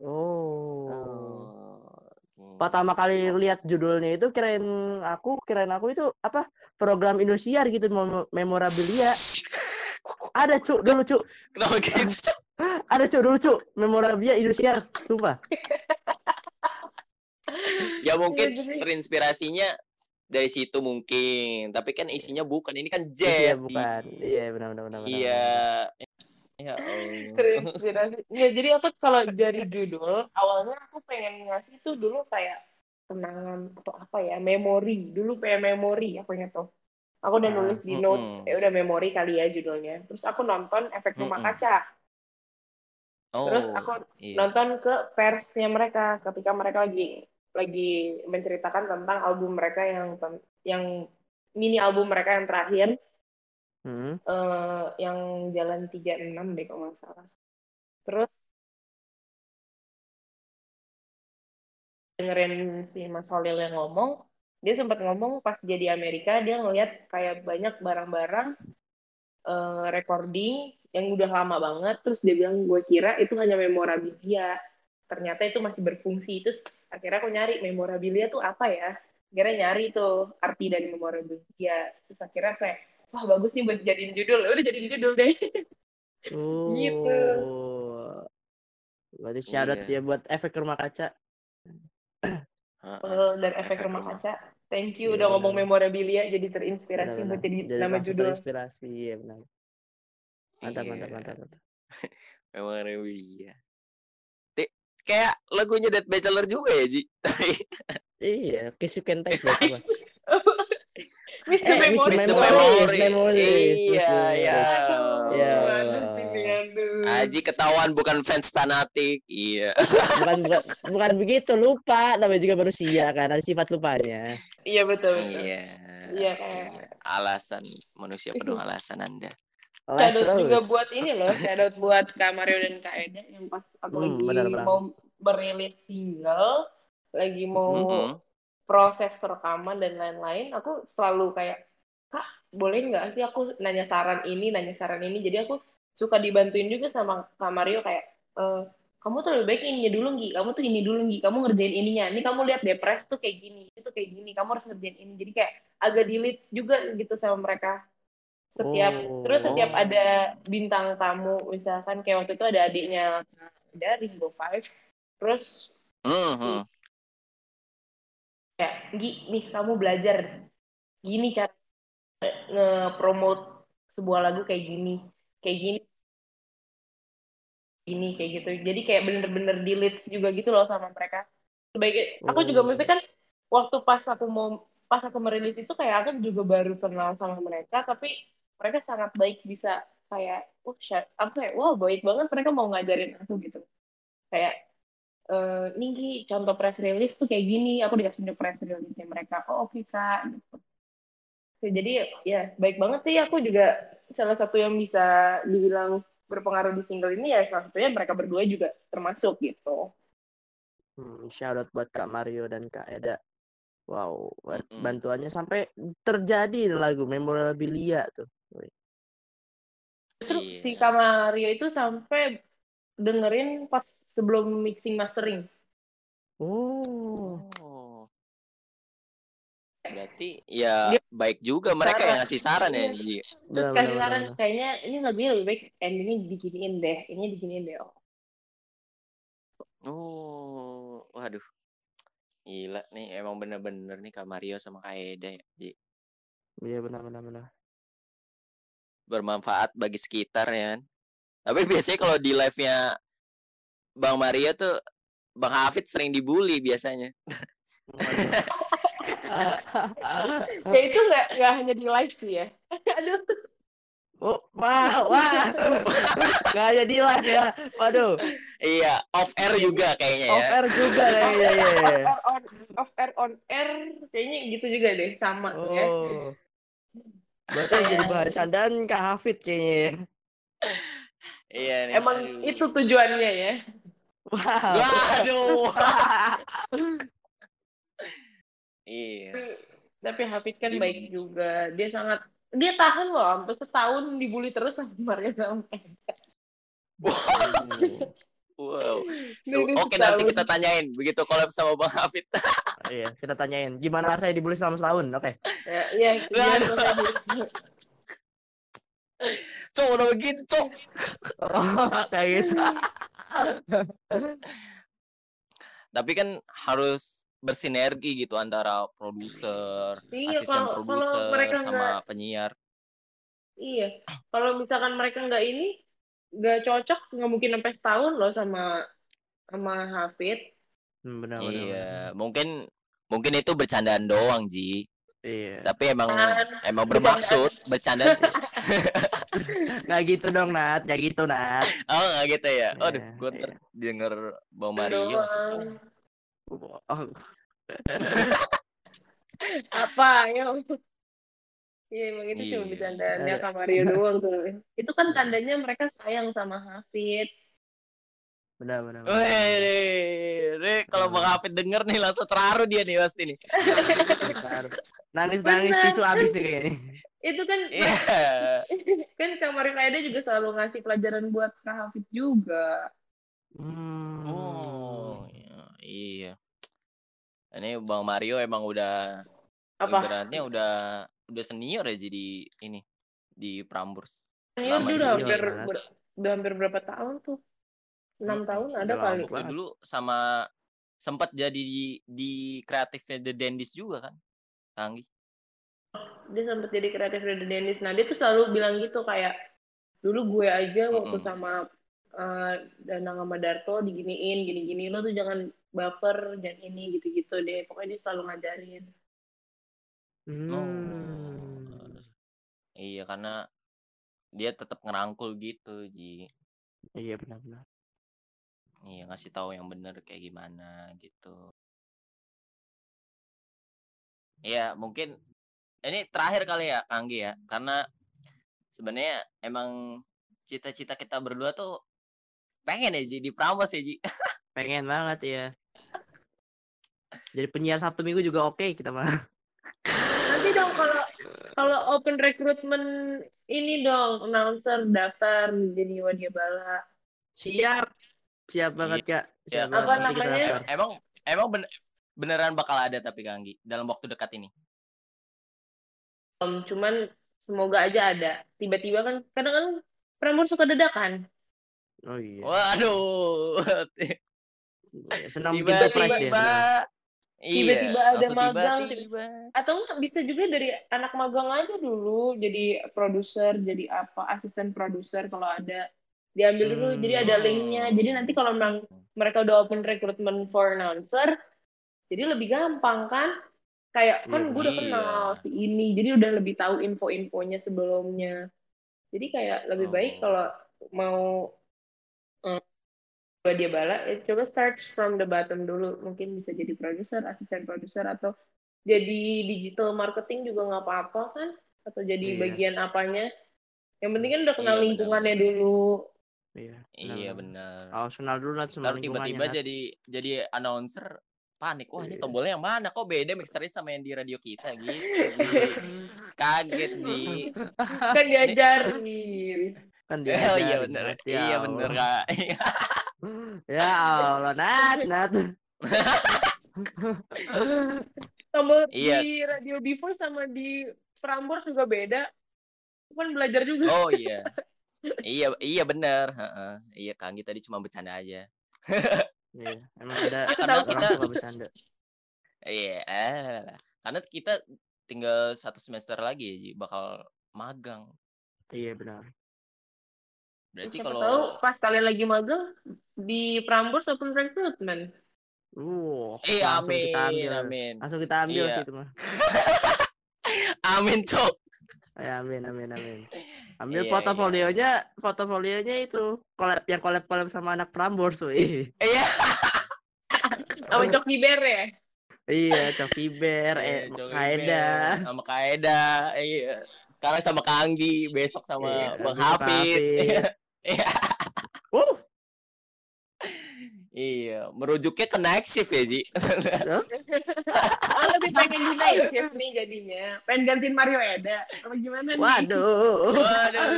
[0.00, 0.86] Oh.
[0.86, 2.56] Oh.
[2.56, 4.64] Pertama kali lihat judulnya itu kirain
[5.02, 6.48] aku, kirain aku itu apa?
[6.76, 9.12] Program Indosiar gitu mem- memorabilia.
[10.32, 11.22] Ada cuk dulu cuk.
[11.52, 12.32] Kenapa gitu?
[12.92, 13.58] Ada cuk dulu cuk.
[13.76, 14.88] Memorabilia Indosiar.
[15.04, 15.36] Sumpah.
[18.00, 19.68] ya mungkin Iya, jadi- terinspirasinya
[20.30, 22.74] dari situ mungkin, tapi kan isinya bukan.
[22.80, 23.56] Ini kan Iya jazz.
[23.58, 24.02] Di- bukan.
[24.22, 25.00] Iya benar benar benar.
[25.02, 25.44] benar, Iya.
[26.60, 27.36] Ya Allah.
[27.36, 28.16] Terinspirasi.
[28.30, 32.58] Ya, jadi aku kalau dari judul awalnya aku pengen ngasih tuh dulu kayak
[33.08, 35.10] kenangan atau apa ya, memori.
[35.16, 36.68] Dulu pengen memori aku ingat tuh.
[37.20, 40.08] Aku udah Ah, nulis di notes, ya udah memori kali ya judulnya.
[40.08, 41.48] Terus aku nonton efek rumah Mm-mm.
[41.52, 41.76] kaca.
[43.36, 43.46] Oh.
[43.46, 44.36] Terus aku iya.
[44.40, 47.24] nonton ke persnya mereka ketika mereka lagi
[47.58, 50.08] lagi menceritakan tentang album mereka yang
[50.62, 50.84] yang
[51.60, 52.88] mini album mereka yang terakhir
[53.84, 54.20] Hmm.
[54.32, 55.18] eh, yang
[55.56, 57.26] jalan 36 deh kalau nggak salah.
[58.06, 58.30] Terus
[62.18, 62.52] dengerin
[62.92, 64.10] si Mas Holil yang ngomong,
[64.64, 68.48] dia sempat ngomong pas dia di Amerika dia ngeliat kayak banyak barang-barang
[69.48, 70.54] eh, recording
[70.96, 74.58] yang udah lama banget terus dia bilang gue kira itu hanya memorabilia
[75.10, 78.94] ternyata itu masih berfungsi terus akhirnya aku nyari memorabilia tuh apa ya
[79.34, 82.78] akhirnya nyari tuh arti dari memorabilia terus akhirnya kayak
[83.10, 85.34] wah bagus nih buat jadiin judul udah jadiin judul deh
[86.30, 86.76] Oh.
[86.76, 87.20] Gitu.
[89.16, 89.98] Berarti shout out Iya.
[89.98, 91.16] ya buat efek rumah kaca.
[92.20, 93.00] Heeh.
[93.00, 94.20] Betul, dan efek, Efek rumah rumah.
[94.20, 94.32] kaca
[94.68, 95.64] thank you Iya, udah ngomong benar.
[95.64, 97.28] memorabilia jadi terinspirasi Benar-benar.
[97.32, 99.40] buat jadi, Jadi nama judul terinspirasi, iya benar.
[100.60, 100.90] Mantap, Iya.
[100.92, 101.60] mantap, mantap, mantap.
[102.52, 103.54] Memorabilia.
[105.10, 107.02] Kayak lagunya Dead Bachelor juga ya, Ji.
[108.20, 109.42] Iya, kiss you can take.
[111.50, 111.66] Mr.
[111.66, 112.30] Eh, Mr.
[113.34, 114.60] Iya, ya.
[115.34, 115.52] Iya.
[116.50, 117.22] aduh.
[117.22, 119.24] Aji ketahuan bukan fans fanatik.
[119.26, 119.74] Iya.
[120.20, 124.30] bukan, bukan bukan begitu lupa namanya juga manusia kan ada sifat lupanya
[124.62, 125.40] Iya betul betul.
[125.42, 125.62] Iya.
[126.10, 126.86] Iya, kayak- Iya.
[127.00, 127.64] Alasan
[127.96, 129.30] manusia penuh alasan Anda.
[129.96, 133.66] Shadow terus juga buat ini loh, shadow buat Kak Mario dan Kak Eda yang pas
[133.84, 134.68] aku Hmm, lagi benar, benar.
[134.68, 134.78] mau
[135.26, 136.70] merilis single,
[137.18, 138.20] lagi mau Mm-mm.
[138.68, 141.58] proses rekaman dan lain-lain, aku selalu kayak,
[142.12, 145.18] Kak, boleh nggak sih aku nanya saran ini, nanya saran ini.
[145.26, 145.54] Jadi aku
[146.00, 148.04] suka dibantuin juga sama Kak Mario kayak,
[148.38, 148.60] "Eh,
[149.02, 150.28] kamu tuh lebih baik ininya dulu, Gi.
[150.36, 151.18] Kamu tuh ini dulu, Gi.
[151.24, 152.04] Kamu ngerjain ininya.
[152.12, 154.30] Ini kamu lihat depres tuh kayak gini, itu kayak gini.
[154.36, 155.12] Kamu harus ngerjain ini.
[155.20, 156.14] Jadi kayak agak di
[156.52, 157.80] juga gitu sama mereka.
[158.50, 159.22] Setiap Oh.
[159.22, 163.02] terus setiap ada bintang tamu, misalkan kayak waktu itu ada adiknya
[163.70, 164.66] dari Ringo Five,
[165.22, 165.70] terus
[166.04, 166.66] Mhm.
[168.58, 170.16] kayak Gi, nih kamu belajar
[171.00, 171.54] gini cara
[172.52, 173.42] nge-promote
[173.94, 174.94] sebuah lagu kayak gini,
[175.42, 175.80] kayak gini,
[177.88, 178.48] gini kayak gitu.
[178.68, 181.26] Jadi kayak bener-bener di leads juga gitu loh sama mereka.
[181.74, 182.68] Sebagai aku juga Oh.
[182.68, 182.98] mesti kan
[183.50, 184.48] waktu pas aku mau
[184.90, 188.10] pas aku merilis itu kayak aku juga baru kenal sama mereka, tapi
[188.60, 189.68] mereka sangat baik bisa
[190.10, 193.58] kayak, oh, sya- aku kayak, wow baik banget mereka mau ngajarin aku gitu.
[194.32, 194.54] Kayak
[195.32, 195.92] eh nih
[196.30, 199.36] contoh press release tuh kayak gini, aku dikasih press release mereka.
[199.50, 200.20] Oh oke kak.
[200.32, 200.56] Gitu.
[201.76, 201.90] jadi
[202.24, 203.62] ya baik banget sih aku juga
[204.16, 205.00] salah satu yang bisa
[205.44, 209.92] dibilang berpengaruh di single ini ya salah satunya mereka berdua juga termasuk gitu
[210.98, 213.16] Hmm, shout out buat Kak Mario dan Kak Eda.
[213.90, 214.30] Wow,
[214.84, 215.60] bantuannya sampai
[216.06, 218.28] terjadi lagu memorabilia tuh.
[220.20, 220.60] Terus Iya.
[220.60, 222.44] si Kamario itu sampai
[223.00, 223.80] dengerin pas
[224.12, 225.48] sebelum mixing mastering.
[226.36, 228.04] Oh, Oh.
[229.80, 232.20] Berarti ya Dia- baik juga mereka yang Saran.
[232.22, 233.22] ngasih saran ya, Iya.
[233.24, 234.36] Terus benar, kasih benar, saran benar.
[234.36, 237.76] kayaknya ini lagunya lebih baik endingnya diginiin deh, ini diginiin deh.
[237.80, 237.92] Oh.
[239.88, 241.42] Oh, waduh.
[242.44, 245.72] Gila nih, emang bener-bener nih Kak Mario sama Kak Eda ya.
[246.60, 247.44] Iya benar benar benar.
[249.10, 250.80] Bermanfaat bagi sekitar ya kan.
[251.42, 252.94] Tapi biasanya kalau di live-nya
[253.98, 254.78] Bang Mario tuh
[255.34, 257.10] Bang Hafid sering dibully biasanya.
[260.66, 262.46] Ya itu nggak nggak hanya di live sih ya.
[262.98, 263.22] Aduh.
[264.20, 265.48] Oh, wah, wah.
[266.52, 267.44] Nggak ada di live ya.
[267.80, 268.20] Waduh,
[268.60, 270.50] Iya, off air juga kayaknya off ya.
[270.60, 271.64] air juga kayaknya ya.
[271.64, 272.42] Off air on
[272.76, 273.68] off air on air
[274.12, 275.84] kayaknya gitu juga deh sama ya.
[275.88, 276.04] Oh.
[276.04, 276.49] Berarti
[277.50, 279.90] yang jadi bahan candaan Kak Hafid kayaknya ya.
[281.50, 281.94] Iya nih.
[281.98, 282.46] Emang aduh.
[282.46, 283.54] itu tujuannya ya.
[284.30, 284.74] Wow.
[284.78, 285.66] Waduh.
[288.86, 289.30] iya.
[289.98, 291.74] Tapi Hafid kan Gim- baik juga.
[291.74, 295.62] Dia sangat dia tahan loh sampai setahun dibully terus sama Maria sama
[298.60, 299.00] Wow.
[299.40, 300.28] So, Oke nanti setahun.
[300.36, 302.28] kita tanyain begitu collab sama Bang Hafid.
[302.90, 305.06] Iya, kita tanyain gimana rasanya dibully selama setahun.
[305.14, 305.38] Oke.
[305.62, 307.46] Ya, ya, Aduh.
[309.70, 310.66] Cok udah begitu, Cok.
[311.38, 312.52] Oh, kayak gitu.
[315.90, 316.28] Tapi kan
[316.66, 322.50] harus bersinergi gitu antara produser, Iya, asisten produser sama nggak- penyiar.
[323.54, 325.78] Iya, kalau misalkan mereka nggak ini,
[326.30, 328.62] nggak cocok, nggak mungkin sampai setahun loh sama
[329.50, 330.38] sama Hafid.
[331.02, 331.52] Hmm, benar benar.
[331.52, 332.14] Iya, benar.
[332.14, 332.48] mungkin
[333.10, 334.86] mungkin itu bercandaan doang, Ji.
[335.20, 335.60] Iya.
[335.60, 338.16] Tapi emang Kan, emang bermaksud bercanda.
[339.86, 340.86] Nggak gitu dong, Nat.
[340.88, 341.66] Nggak gitu, Nat.
[341.90, 342.70] oh, nggak gitu ya.
[342.80, 343.40] Aduh, Iya, gue iya.
[343.40, 344.12] ter denger
[344.48, 345.76] Bang Mario masuk.
[346.50, 347.06] Oh,
[349.72, 350.46] Apa ya?
[351.90, 352.70] Iya, emang itu cuma Iya.
[352.70, 353.42] bercandaannya Ada.
[353.42, 354.38] Kak Mario doang tuh.
[354.78, 357.28] Itu kan tandanya mereka sayang sama Hafid.
[358.60, 359.00] benar benar.
[359.08, 359.16] benar.
[359.16, 363.38] Wih, nih kalau Bang Hafid denger nih langsung terharu dia nih pasti nih.
[365.16, 366.72] Nangis nangis tisu habis nih kayaknya.
[367.20, 367.94] Itu kan Iya.
[369.18, 372.92] kan Kak Mario juga selalu ngasih pelajaran buat Kak Hafid juga.
[373.56, 374.28] Hmm.
[374.28, 375.58] Oh, iya.
[375.82, 376.32] iya.
[377.50, 379.24] Ini Bang Mario emang udah
[379.80, 380.04] Apa?
[380.04, 380.72] ibaratnya udah
[381.30, 382.24] udah senior ya jadi
[382.66, 382.80] ini
[383.30, 384.26] di Prambors.
[384.58, 385.88] Iya, Lama dia udah hampir ber-
[386.20, 387.38] udah hampir berapa tahun tuh?
[388.20, 388.50] Enam Mm-mm.
[388.50, 389.22] tahun ada kali.
[389.24, 390.44] Waktu dulu sama
[391.00, 394.14] sempat jadi di, di kreatifnya The Dandies juga kan.
[394.76, 395.04] Kanggi.
[396.30, 397.80] Dia sempat jadi kreatif dari Dennis.
[397.82, 399.34] Nah, dia tuh selalu bilang gitu kayak
[400.04, 401.66] dulu gue aja waktu sama
[402.14, 402.54] eh,
[402.86, 407.66] Danang sama Darto diginiin, gini-gini lo tuh jangan baper, jangan ini gitu-gitu deh.
[407.66, 408.84] Pokoknya dia selalu ngajarin.
[410.28, 411.64] Hmm.
[412.76, 413.44] Iya karena
[414.32, 416.28] dia tetap ngerangkul gitu, Ji.
[416.96, 417.64] Iya benar benar.
[418.88, 421.52] Iya ngasih tahu yang bener kayak gimana gitu.
[424.40, 425.20] Iya mungkin
[425.84, 427.84] ini terakhir kali ya Kanggi ya karena
[428.72, 430.00] sebenarnya emang
[430.48, 431.84] cita-cita kita berdua tuh
[432.64, 434.00] pengen ya Ji di Prambors ya Ji.
[434.56, 435.44] Pengen banget ya.
[437.30, 439.28] Jadi penyiar Sabtu Minggu juga oke kita mah.
[440.30, 441.02] Nanti dong kalau
[441.58, 442.86] kalau open recruitment
[443.50, 446.80] ini dong announcer daftar jadi Wadia Bala.
[447.34, 447.86] Siap.
[448.50, 449.24] Siap banget, Kak.
[449.46, 449.86] Ya, Siap banget.
[449.86, 450.46] Apa kita namanya?
[450.66, 450.90] Emang
[451.22, 451.70] emang ben-
[452.18, 454.48] beneran bakal ada tapi Kanggi dalam waktu dekat ini.
[456.40, 457.06] Om, cuman
[457.38, 458.32] semoga aja ada.
[458.56, 459.66] Tiba-tiba kan kadang kan
[460.20, 461.24] Prambors suka dadakan.
[462.04, 462.44] Oh iya.
[462.44, 463.60] Waduh.
[465.32, 466.84] Senang bikin surprise ya.
[467.40, 467.56] Tiba-tiba.
[467.56, 469.22] Iya, Tiba-tiba ada magang, tiba-tiba.
[469.56, 475.48] atau bisa juga dari anak magang aja dulu jadi produser jadi apa asisten produser kalau
[475.48, 475.88] ada
[476.30, 477.00] diambil dulu Hmm.
[477.00, 478.84] jadi ada linknya jadi nanti kalau memang
[479.16, 481.34] mereka udah open recruitment for announcer
[482.06, 483.30] jadi lebih gampang kan
[483.90, 484.80] kayak kan gue udah iya.
[484.86, 488.46] kenal si ini jadi udah lebih tahu info-infonya sebelumnya
[489.10, 490.20] jadi kayak lebih baik Oh.
[490.22, 490.46] kalau
[490.94, 491.20] mau
[492.46, 492.62] eh,
[493.40, 497.64] buat dia bala ya coba start from the bottom dulu mungkin bisa jadi produser asisten
[497.64, 498.36] produser atau
[498.84, 501.48] jadi digital marketing juga nggak apa-apa kan
[501.88, 502.40] atau jadi Iya.
[502.40, 503.32] bagian apanya
[504.04, 506.04] yang penting kan udah kenal Iya, lingkungannya dulu
[506.50, 506.82] Iya.
[506.98, 507.94] Iya benar.
[507.94, 508.04] benar.
[508.04, 511.22] Oh, kenal dulu Nat sama tiba-tiba jadi jadi announcer
[511.62, 511.86] panik.
[511.94, 512.22] Wah, ini Iya.
[512.26, 512.90] tombolnya yang mana?
[512.90, 515.24] Kok beda mixernya sama yang di radio kita gitu.
[516.40, 517.54] Kaget, Ji.
[517.86, 519.06] kan diajarin
[520.10, 521.04] Kan Oh dia iya bener.
[521.22, 522.24] Iya bener, Kak.
[523.68, 523.90] Ya
[524.36, 525.30] Allah, Nat, Nat.
[528.50, 529.18] tombol Iya.
[529.22, 530.86] di radio Before sama di
[531.20, 532.22] Prambors juga beda
[533.10, 534.42] kan belajar juga Oh iya.
[535.24, 536.30] Iya, iya bener.
[536.30, 536.72] Heeh.
[537.08, 538.44] Iya, Kak Anggi tadi cuma bercanda aja.
[539.50, 541.66] Iya, emang ada Aku Karena tahu kita bercanda.
[542.62, 543.64] iya, eh,
[544.04, 544.52] karena kita
[545.08, 548.06] tinggal satu semester lagi ya, Ji, bakal magang.
[548.70, 549.26] Iya benar.
[550.70, 552.64] Berarti siapa kalau tahu pas kalian lagi magang
[553.14, 555.10] di Prambors open recruitment
[555.70, 557.52] Uh, Iya, langsung kita amin, ambil.
[557.62, 557.94] amin.
[558.02, 558.74] Langsung kita ambil Iya.
[558.74, 559.08] sih itu mah.
[560.98, 561.54] Amin, Cok.
[562.18, 563.18] Ya, amin, amin, amin.
[563.78, 568.90] Ambil Iya, portofolionya, portofolionya itu collab yang collab collab sama anak Prambors, wih.
[568.98, 569.24] Iya.
[570.90, 571.82] sama Coki Bear ya
[572.50, 574.66] Iya, Coki Bear, eh, Iya, Coki Kaeda.
[574.66, 576.02] Bear, sama Kaeda,
[576.34, 576.82] iya.
[577.14, 580.02] Sekarang sama Kak Anggi, besok sama Iya, Bang Hafid.
[580.80, 581.08] Iya.
[581.92, 582.16] Uh,
[584.10, 586.26] Iya, merujuknya ke night shift ya, Ji.
[586.34, 592.42] oh, lebih pengen di night shift nih jadinya pengen gantiin Mario Eda apa gimana nih
[592.42, 593.30] waduh.
[593.38, 593.88] Waduh.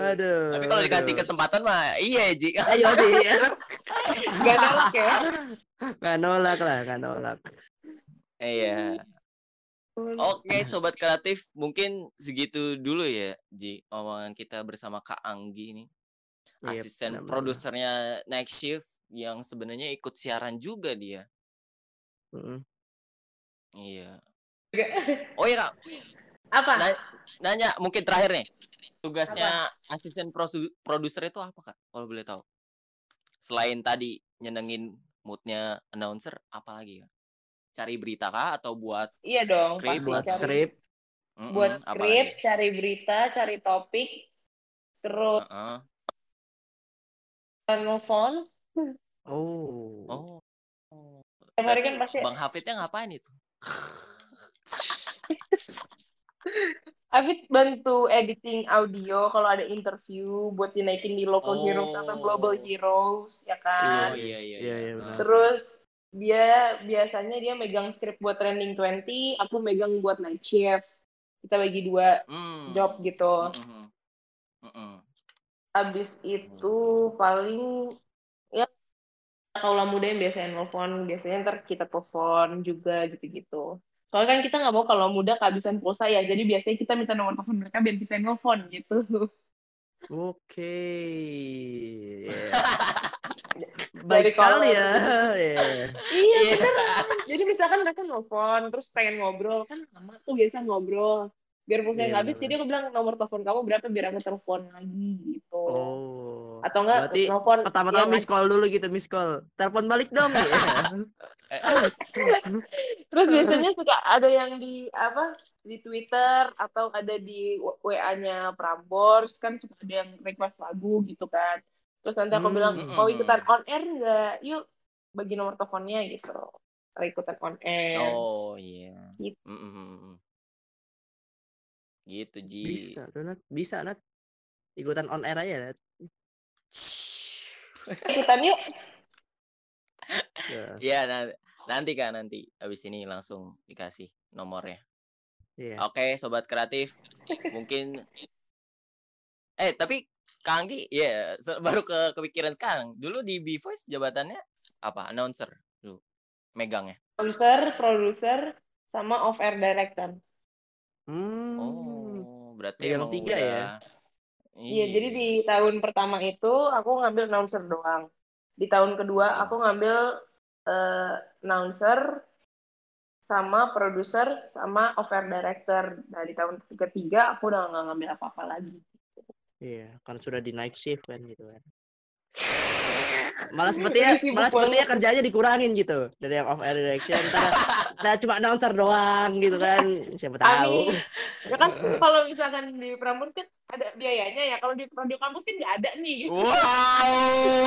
[0.00, 0.42] Waduh.
[0.56, 2.56] Tapi kalau dikasih kesempatan mah iya, Ji.
[2.56, 3.28] Ayo di.
[4.48, 5.14] Gak nolak ya
[6.00, 7.38] Gak nolak lah, gak nolak.
[8.40, 9.04] Iya.
[10.00, 13.84] Oke, sobat kreatif, mungkin segitu dulu ya, Ji.
[13.92, 15.86] Omongan kita bersama Kak Anggi nih.
[16.62, 17.92] Iya, Asisten produsernya
[18.30, 21.26] Night Shift yang sebenarnya ikut siaran juga dia.
[22.32, 22.64] Mm-mm.
[23.76, 24.20] Iya.
[25.36, 25.72] Oh iya, Kak.
[26.52, 27.00] apa Na-
[27.42, 28.46] nanya mungkin terakhir nih.
[29.02, 31.76] Tugasnya asisten prosu- produser itu apa, Kak?
[31.90, 32.40] Kalau boleh tahu.
[33.42, 34.94] Selain tadi nyenengin
[35.26, 37.12] moodnya announcer, apa lagi, Kak?
[37.72, 40.70] Cari berita kah atau buat iya dong Skrip, pasti Buat cari skrip,
[41.40, 42.42] Mm-mm, buat apa skrip lagi?
[42.44, 44.08] cari berita cari topik
[45.02, 45.42] terus
[47.68, 47.78] Heeh.
[47.82, 48.34] nelfon
[49.28, 50.06] oh.
[50.08, 50.40] Oh.
[51.56, 53.30] Hari Berarti kan pasti Bang Hafidnya ngapain itu?
[57.12, 62.64] Afid bantu editing audio kalau ada interview buat dinaikin di local heroes atau global Oh.
[62.64, 64.98] heroes ya kan Oh iya iya Iya, iya, Ah.
[64.98, 65.14] benar.
[65.20, 65.62] Terus
[66.12, 66.46] dia
[66.82, 70.88] biasanya dia megang script buat trending 20, aku megang buat night shift.
[71.44, 72.72] Kita bagi dua Hmm.
[72.72, 73.52] job gitu.
[73.60, 73.84] Mm-mm.
[74.64, 74.92] Mm-mm.
[75.72, 76.76] Abis itu
[77.16, 77.88] paling
[78.52, 78.68] ya
[79.56, 83.80] kaulah muda yang biasanya nelfon, biasanya ntar kita telepon juga gitu-gitu.
[84.12, 87.32] Soalnya kan kita nggak mau kalau muda kehabisan pulsa ya, jadi biasanya kita minta nomor
[87.40, 88.96] telepon mereka biar kita nelfon gitu.
[90.12, 90.76] Oke.
[93.52, 93.68] Iya.
[93.92, 94.88] Dari Baik sekali ya.
[95.36, 95.60] Iya.
[96.08, 96.68] Iya Iya.
[97.28, 101.28] Jadi misalkan mereka nelfon, terus pengen ngobrol, kan lama tuh biasa ngobrol.
[101.62, 102.42] Biar pulsa Iya, nggak habis, bener.
[102.42, 105.62] jadi aku bilang nomor telepon kamu berapa biar aku telepon lagi gitu.
[105.62, 106.58] Oh.
[106.62, 109.46] Atau enggak Berarti nelfon Pertama-tama yang miss call dulu gitu, miss call.
[109.54, 110.30] Telepon balik dong.
[110.34, 110.58] Iya.
[113.12, 119.60] Terus biasanya suka ada yang di apa di Twitter atau ada di WA-nya Prambors kan
[119.60, 121.60] suka ada yang request lagu gitu kan.
[122.02, 122.56] Terus nanti aku Hmm.
[122.56, 123.14] bilang mau Mm-mm.
[123.14, 124.34] ikutan on air nggak?
[124.42, 124.62] Yuk
[125.12, 126.32] bagi nomor teleponnya gitu.
[126.98, 128.00] Ikutan on air.
[128.00, 129.12] Oh iya.
[129.20, 129.38] Gitu.
[129.44, 130.18] Mm-mm.
[132.02, 132.64] Gitu Ji.
[132.76, 133.38] Bisa tuh, Nat.
[133.46, 133.98] Bisa, Nat.
[134.74, 135.78] Ikutan on air aja, Nat.
[138.12, 138.60] Ikutan yuk.
[140.50, 141.32] Ya, Iya nanti,
[141.70, 144.82] nanti kan nanti habis ini langsung dikasih nomornya.
[145.54, 145.78] Iya.
[145.86, 146.98] Oke sobat kreatif
[147.54, 148.02] mungkin
[149.60, 150.08] eh tapi
[150.42, 152.98] Kang Anggi ya se- baru ke kepikiran sekarang.
[152.98, 154.40] Dulu di B Voice jabatannya
[154.82, 155.12] apa?
[155.12, 156.02] Announcer dulu.
[156.58, 156.98] Megangnya.
[157.20, 158.40] Announcer, producer,
[158.90, 160.18] sama off air director.
[161.06, 161.58] Hmm.
[161.62, 163.62] Oh, berarti emang tiga udah ya?
[164.72, 166.46] Iya, jadi di tahun pertama itu
[166.76, 168.02] aku ngambil announcer doang.
[168.60, 169.42] Di tahun kedua Hmm.
[169.42, 169.96] aku ngambil
[170.70, 171.12] eh,
[171.44, 171.98] announcer
[173.28, 175.84] sama produser sama off air director.
[176.12, 178.76] Nah, di tahun ketiga aku udah nggak ngambil apa-apa lagi.
[179.66, 181.62] Iya, kan sudah di night shift kan gitu kan.
[183.50, 187.50] Malah sepertinya malah sepertinya kerjanya dikurangin gitu dari yang off air direction ntar,
[188.04, 189.82] nah cuma announcer doang gitu kan
[190.14, 190.94] siapa tahu Amin.
[191.44, 191.70] Ya kan
[192.02, 194.56] kalau misalkan di Prambors kan ada biayanya ya.
[194.56, 196.28] Kalau di radio kampus kan nggak ada nih.
[196.28, 196.44] Wow,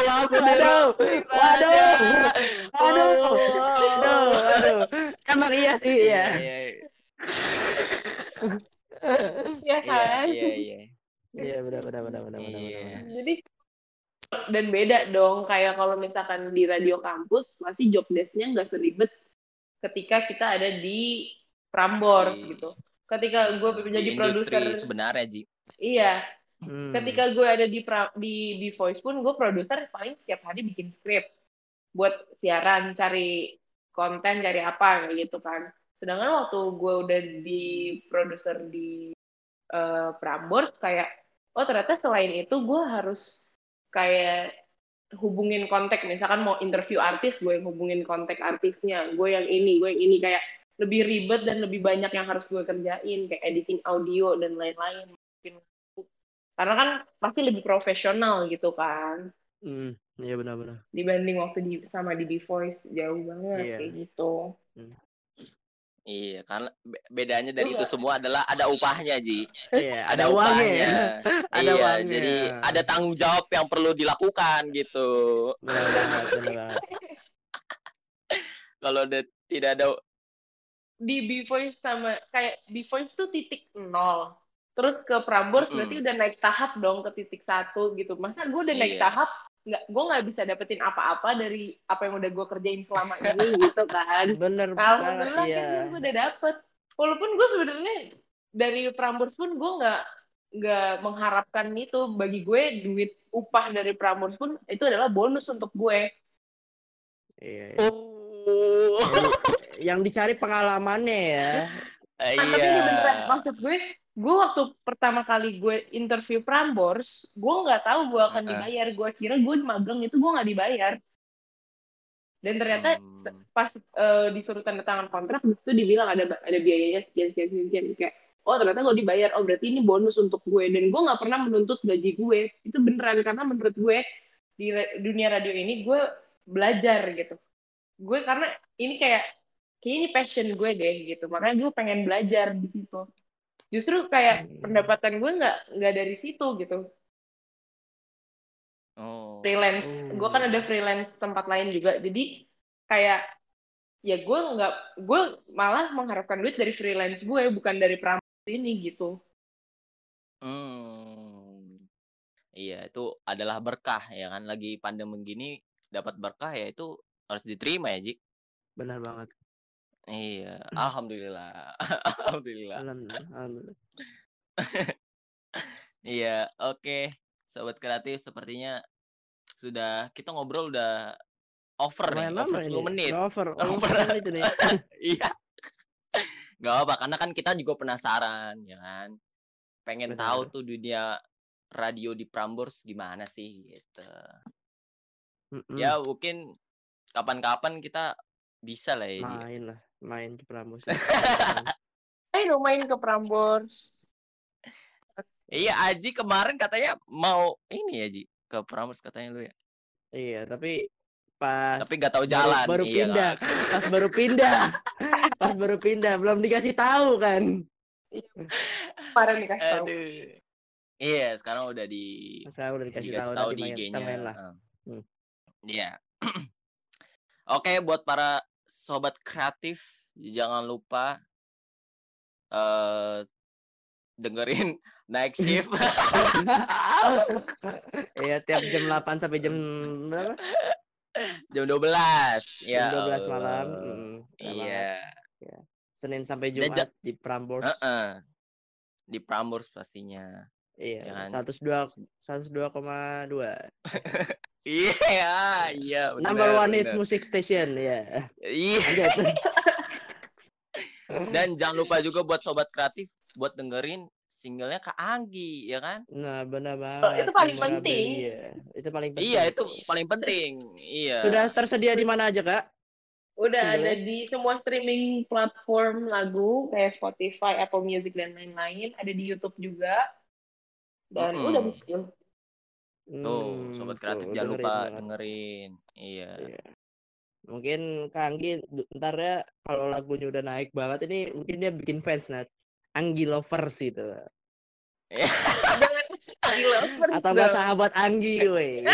[0.01, 0.87] langsung waduh
[1.25, 1.87] waduh aja.
[2.71, 3.33] aduh Oh.
[3.35, 4.79] aduh aduh
[5.27, 6.25] emang iya sih Iya, ya.
[6.35, 6.85] iya, iya.
[9.61, 10.77] ya Iya, kan iya, iya.
[11.35, 12.59] Iya benar benar benar benar benar.
[12.63, 12.79] Iya.
[12.79, 13.01] benar.
[13.11, 13.33] jadi
[14.49, 15.47] dan beda dong.
[15.47, 19.11] Kayak kalau misalkan di radio kampus pasti job desk-nya nggak seribet
[19.83, 21.29] ketika kita ada di
[21.69, 22.71] Prambors Di- gitu.
[23.05, 25.41] Ketika gue Di menjadi industri produser sebenarnya Ji.
[25.77, 26.23] iya.
[26.55, 26.95] Hmm.
[26.95, 30.87] ketika gue ada di pra- di di voice pun gue produser paling setiap hari bikin
[30.95, 31.27] script
[31.91, 33.59] buat siaran cari
[33.91, 35.67] konten cari apa kayak gitu kan.
[35.99, 37.63] Sedangkan waktu gue udah di
[38.07, 39.11] produser di
[39.69, 41.11] eh, Prambors kayak
[41.59, 43.39] oh ternyata selain itu gue harus
[43.95, 44.51] kayak
[45.15, 46.03] hubungin kontak.
[46.03, 49.15] Misalkan mau interview artis gue yang hubungin kontak artisnya.
[49.15, 50.17] Gue yang ini gue yang ini.
[50.19, 50.43] Kayak
[50.75, 53.31] lebih ribet dan lebih banyak yang harus gue kerjain.
[53.31, 55.15] Kayak editing audio dan lain-lain.
[55.15, 55.53] Mungkin.
[56.55, 56.89] Karena kan
[57.23, 59.31] pasti lebih profesional gitu kan.
[59.63, 60.77] Hmm, iya benar benar.
[60.93, 62.85] dibanding waktu di sama di The Voice.
[62.91, 63.77] Jauh banget Iya.
[63.79, 64.53] kayak gitu
[66.05, 69.49] Iya, karena be- bedanya dari Lu itu nggak- semua adalah ada upahnya, Ji.
[69.73, 70.69] Iya, Ada, upahnya.
[70.69, 70.93] ya.
[71.57, 72.09] Ada iya, uangnya.
[72.13, 75.09] jadi ada tanggung jawab yang perlu dilakukan gitu.
[78.77, 79.85] Kalau ada tidak ada
[80.95, 84.31] di B Voice sama kayak B Voice tuh titik nol
[84.71, 85.77] terus ke Prambors Mm-mm.
[85.81, 89.03] berarti udah naik tahap dong ke titik satu gitu masa gue udah naik Iya.
[89.03, 89.29] tahap
[89.65, 93.83] nggak gue nggak bisa dapetin apa-apa dari apa yang udah gue kerjain selama ini gitu
[93.89, 95.57] kan Bener banget, alhamdulillah iya.
[95.57, 96.55] akhirnya gue udah dapet
[96.95, 97.97] walaupun gue sebenarnya
[98.55, 100.01] dari Prambors pun gue nggak
[100.55, 106.13] nggak mengharapkan itu bagi gue duit upah dari Prambors pun itu adalah bonus untuk gue
[107.43, 107.79] Iya, iya.
[107.83, 108.99] Oh.
[109.75, 111.53] Yang dicari pengalamannya ya.
[112.15, 112.39] Nah, iya.
[112.39, 113.77] tapi ini beneran maksud gue,
[114.21, 117.09] gue waktu pertama kali gue interview Prambors,
[117.41, 118.87] gue nggak tahu gue akan dibayar.
[118.97, 120.93] Gue kira gue magang itu gue nggak dibayar.
[122.45, 122.89] Dan ternyata
[123.25, 123.41] Hmm.
[123.55, 127.85] pas eh, disuruh tanda tangan kontrak, di situ dibilang ada ada biayanya sekian sekian sekian,
[127.99, 128.13] kayak
[128.47, 129.29] oh ternyata gue dibayar.
[129.35, 130.63] Oh berarti ini bonus untuk gue.
[130.73, 132.39] Dan gue nggak pernah menuntut gaji gue.
[132.67, 133.97] Itu beneran karena menurut gue
[134.59, 134.65] di
[135.05, 135.99] dunia radio ini gue
[136.45, 137.33] belajar gitu.
[138.07, 138.45] Gue karena
[138.83, 139.23] ini kayak
[139.81, 141.23] kayak ini passion gue deh gitu.
[141.33, 142.97] Makanya gue pengen belajar di situ.
[143.73, 144.61] Justru kayak Hmm.
[144.61, 146.89] pendapatan gue nggak nggak dari situ gitu.
[148.95, 149.43] Oh.
[149.43, 149.85] Freelance.
[149.85, 150.15] Oh.
[150.15, 151.99] Gue kan ada freelance tempat lain juga.
[151.99, 152.47] Jadi
[152.87, 153.25] kayak
[154.05, 155.19] ya gue nggak gue
[155.57, 159.17] malah mengharapkan duit dari freelance gue bukan dari pramus ini gitu.
[160.39, 161.81] Hmm.
[162.55, 165.59] Iya, itu adalah berkah ya kan lagi pandemi gini
[165.91, 166.95] dapat berkah ya itu
[167.27, 168.13] harus diterima ya, Ji.
[168.79, 169.44] Benar banget.
[170.05, 171.73] Iya, alhamdulillah.
[171.79, 172.77] alhamdulillah.
[172.81, 173.25] Alhamdulillah.
[173.33, 173.77] Alhamdulillah.
[176.05, 177.09] Iya, oke.
[177.49, 178.77] Sobat kreatif sepertinya
[179.57, 181.17] sudah kita ngobrol udah
[181.81, 182.81] over nih, Lumayan over lama 10 ini.
[182.85, 183.11] menit.
[183.11, 183.47] Udah Over.
[183.57, 183.65] Over.
[183.73, 184.41] Over 10 menit ini.
[185.01, 185.29] Iya.
[186.61, 189.17] Gak apa karena kan kita juga penasaran ya kan.
[189.81, 190.21] Pengen Benar.
[190.29, 191.17] tahu tuh dunia
[191.73, 194.05] radio di Prambors gimana sih gitu.
[195.57, 195.73] Mm-mm.
[195.73, 196.53] Ya mungkin
[197.17, 198.13] kapan-kapan kita
[198.61, 199.25] bisa lah ya.
[199.25, 199.35] Ji.
[199.41, 200.85] main lah, main ke Pramus.
[202.31, 203.91] Ayo main ke Prambors.
[205.45, 208.23] Iya, Aji kemarin katanya mau ini ya, Ji.
[208.45, 209.53] Ke Prambors katanya lu ya.
[210.09, 210.87] iya, tapi
[211.35, 213.51] pas Tapi nggak tahu baru- jalan, baru, iya pindah kan?
[213.75, 214.59] pas baru pindah
[215.41, 217.43] pas baru pindah belum dikasih tahu kan
[219.11, 219.85] Kemarin dikasih tahu.
[219.91, 220.07] Aduh.
[220.95, 222.05] Iya, sekarang udah di
[222.47, 224.07] saya udah dikasih, dikasih tahu, tahu tadi di IG-nya.
[224.87, 225.03] Hmm.
[225.67, 225.89] Iya.
[227.59, 231.21] Oke, buat para sobat kreatif, jangan lupa
[232.53, 233.25] eh
[234.17, 234.77] dengerin
[235.13, 235.69] Night Shift.
[238.15, 239.53] Iya tiap jam 8 sampai jam
[240.09, 240.33] berapa?
[241.53, 242.65] jam 12.
[242.65, 242.89] Ya.
[242.89, 243.67] Jam 12 malam.
[243.69, 243.85] Allah.
[243.85, 245.15] Mm, ya banget.
[245.45, 245.57] Iya.
[245.95, 247.63] Senin sampai Dan Jumat di Prambors.
[247.63, 248.07] Heeh.
[249.05, 250.43] Di Prambors pastinya.
[250.75, 251.45] Ya Iya, kan?
[251.45, 251.87] 102
[252.19, 253.55] 102,2.
[254.65, 256.03] Iya, iya.
[256.17, 256.97] Number bener, one hits bener.
[256.97, 258.25] music station, ya.
[258.41, 258.81] Iya.
[258.81, 259.37] Lanjut.
[261.37, 266.01] Dan jangan lupa juga buat sobat kreatif buat dengerin singlenya Kak Anggi, ya kan?
[266.09, 267.05] Nah, benar banget.
[267.05, 268.07] Oh, itu paling penting.
[268.25, 268.41] Iya,
[268.73, 269.29] itu paling penting.
[269.29, 270.49] Iya, itu paling penting.
[270.81, 271.17] Iya.
[271.21, 272.65] Sudah tersedia di mana aja, Kak?
[273.37, 278.97] Udah ada di semua streaming platform lagu kayak Spotify, Apple Music dan lain-lain.
[278.97, 279.93] Ada di YouTube juga.
[281.09, 281.47] Dan Mm-mm.
[281.49, 281.97] udah gitu.
[283.05, 284.91] Tuh, sobat kreatif Hmm, tuh, jangan dengerin lupa banget.
[284.97, 285.71] dengerin.
[285.93, 286.31] Iya.
[286.41, 286.63] Iya.
[287.45, 287.79] Mungkin
[288.09, 288.49] Kak Anggi
[288.97, 292.49] ntar ya kalau lagunya udah naik banget ini mungkin dia bikin fans Nat.
[292.97, 294.01] Anggi lovers gitu.
[295.13, 296.05] Jangan
[296.57, 296.79] gila.
[297.13, 298.81] Atau enggak sahabat Anggi, weh.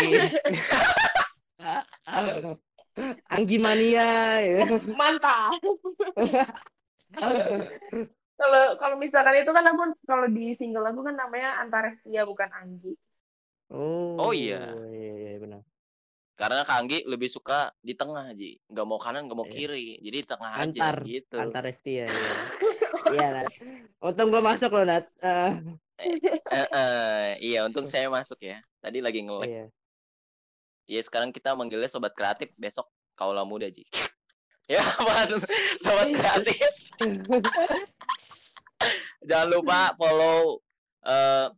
[3.32, 4.04] Anggi mania
[4.44, 4.68] ya.
[4.92, 5.56] Mantap.
[8.42, 12.98] Kalau kalau misalkan itu kan aku kalau di single aku kan namanya Antarestia bukan Anggi.
[13.70, 14.74] Oh, Oh, iya.
[14.90, 15.62] iya, iya, benar.
[16.34, 19.54] Karena Kanggi lebih suka di tengah Ji, nggak mau kanan nggak mau Iya.
[19.54, 21.38] kiri, jadi di tengah aja Antar, gitu.
[21.38, 22.06] antar Resti ya.
[22.10, 22.32] Iya,
[23.14, 23.52] Iya, Nat.
[24.02, 25.06] Untung gua masuk loh, Nat.
[25.22, 25.52] Eh,
[26.52, 28.58] Eh, eh, iya untung saya masuk ya.
[28.82, 29.46] Tadi lagi nge-lag.
[29.46, 29.64] iya.
[30.90, 33.86] Ya sekarang kita manggilnya sobat kreatif, besok kaulah muda Ji.
[34.72, 35.30] Ya mas,
[35.78, 36.72] sobat kreatif.
[39.22, 40.58] Jangan lupa follow
[41.04, 41.48] eh,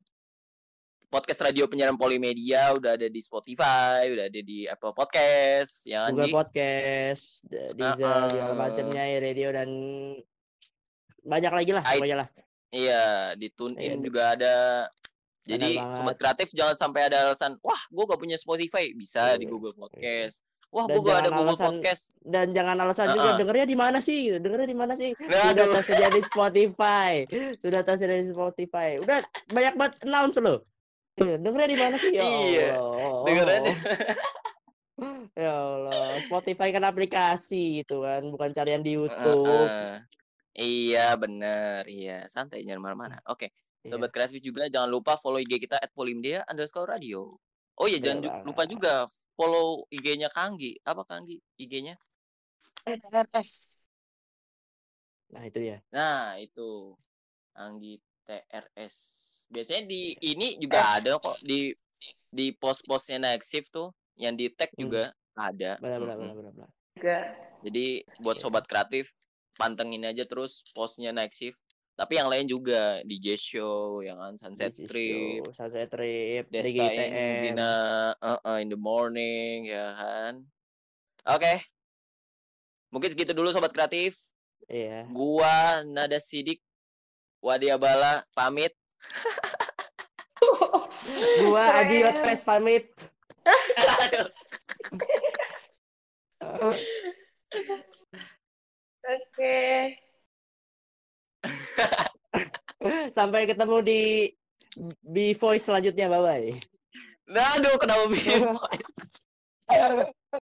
[1.09, 6.13] podcast radio penyiaran Polimedia udah ada di Spotify, udah ada di Apple Podcast, ya kan
[6.13, 6.35] Google Ji?
[6.35, 8.29] Podcast, D- Deezer, Uh-uh.
[8.29, 9.69] segala macamnya, ya radio dan
[11.23, 12.29] banyak lagi lah I- pokoknya lah.
[12.75, 13.05] Iya,
[13.39, 14.57] di tune Iya, in di- juga ada.
[15.45, 19.53] Jadi sobat kreatif jangan sampai ada alasan, wah gue gak punya Spotify, bisa di Iya,
[19.53, 20.41] Google Podcast.
[20.75, 22.03] Wah gue gak ada Google alasan- Podcast.
[22.19, 23.39] Dan jangan alasan juga Uh-uh.
[23.39, 24.21] dengernya di mana sih?
[24.35, 25.15] Dengernya di mana sih?
[25.15, 25.71] Sudah Aduh.
[25.71, 27.13] tersedia di Spotify.
[27.55, 28.99] Sudah tersedia di Spotify.
[28.99, 30.67] Udah banyak banget announce loh.
[31.15, 32.11] Iya, Dengernya di mana sih?
[32.11, 32.69] Ya Iya,
[33.23, 33.79] dengernya di-
[35.37, 39.43] Ya Allah, Spotify kan aplikasi gitu kan, bukan carian di YouTube.
[39.47, 40.03] Heeh.
[40.55, 43.19] Iya bener, iya santai jangan marah-marah.
[43.27, 43.51] Oke,
[43.83, 43.91] Iya.
[43.91, 47.27] sobat kreatif juga jangan lupa follow IG kita @polimdea underscore radio.
[47.75, 50.79] Oh iya jangan lupa juga follow IG-nya Kanggi.
[50.87, 51.99] Apa Kanggi IG-nya?
[52.85, 53.53] NTRS.
[55.35, 55.79] Nah, itu ya.
[55.91, 56.95] Nah itu
[57.59, 58.97] Anggi TRS.
[59.51, 61.75] Biasanya di ini juga ada kok di
[62.31, 64.87] di post-postnya Next Shift tuh yang di tag Hmm.
[64.87, 65.03] juga
[65.35, 65.79] ada.
[65.83, 66.71] Benar benar benar benar.
[67.65, 68.43] Jadi buat Iya.
[68.47, 69.11] sobat kreatif
[69.57, 71.59] pantengin aja terus postnya Next Shift.
[71.95, 76.67] Tapi yang lain juga DJ Show, yang kan Sunset DJ Trip, Show, Sunset Trip, Desta
[76.67, 77.55] DGITM.
[77.55, 80.43] Indina, uh, uh, in the morning, ya kan.
[81.31, 81.63] Oke.
[82.91, 84.19] Mungkin segitu dulu sobat kreatif.
[84.67, 85.07] Iya.
[85.07, 86.59] Gua Nada Sidik,
[87.39, 88.75] Wadiabala pamit.
[91.47, 92.03] Gua Aji.
[92.03, 92.91] Yotfest pamit.
[99.05, 100.01] Oke.
[103.17, 104.01] Sampai ketemu di
[105.01, 106.49] B Voice selanjutnya, bye bye.
[107.31, 108.53] Nah, aduh kenapa bisa?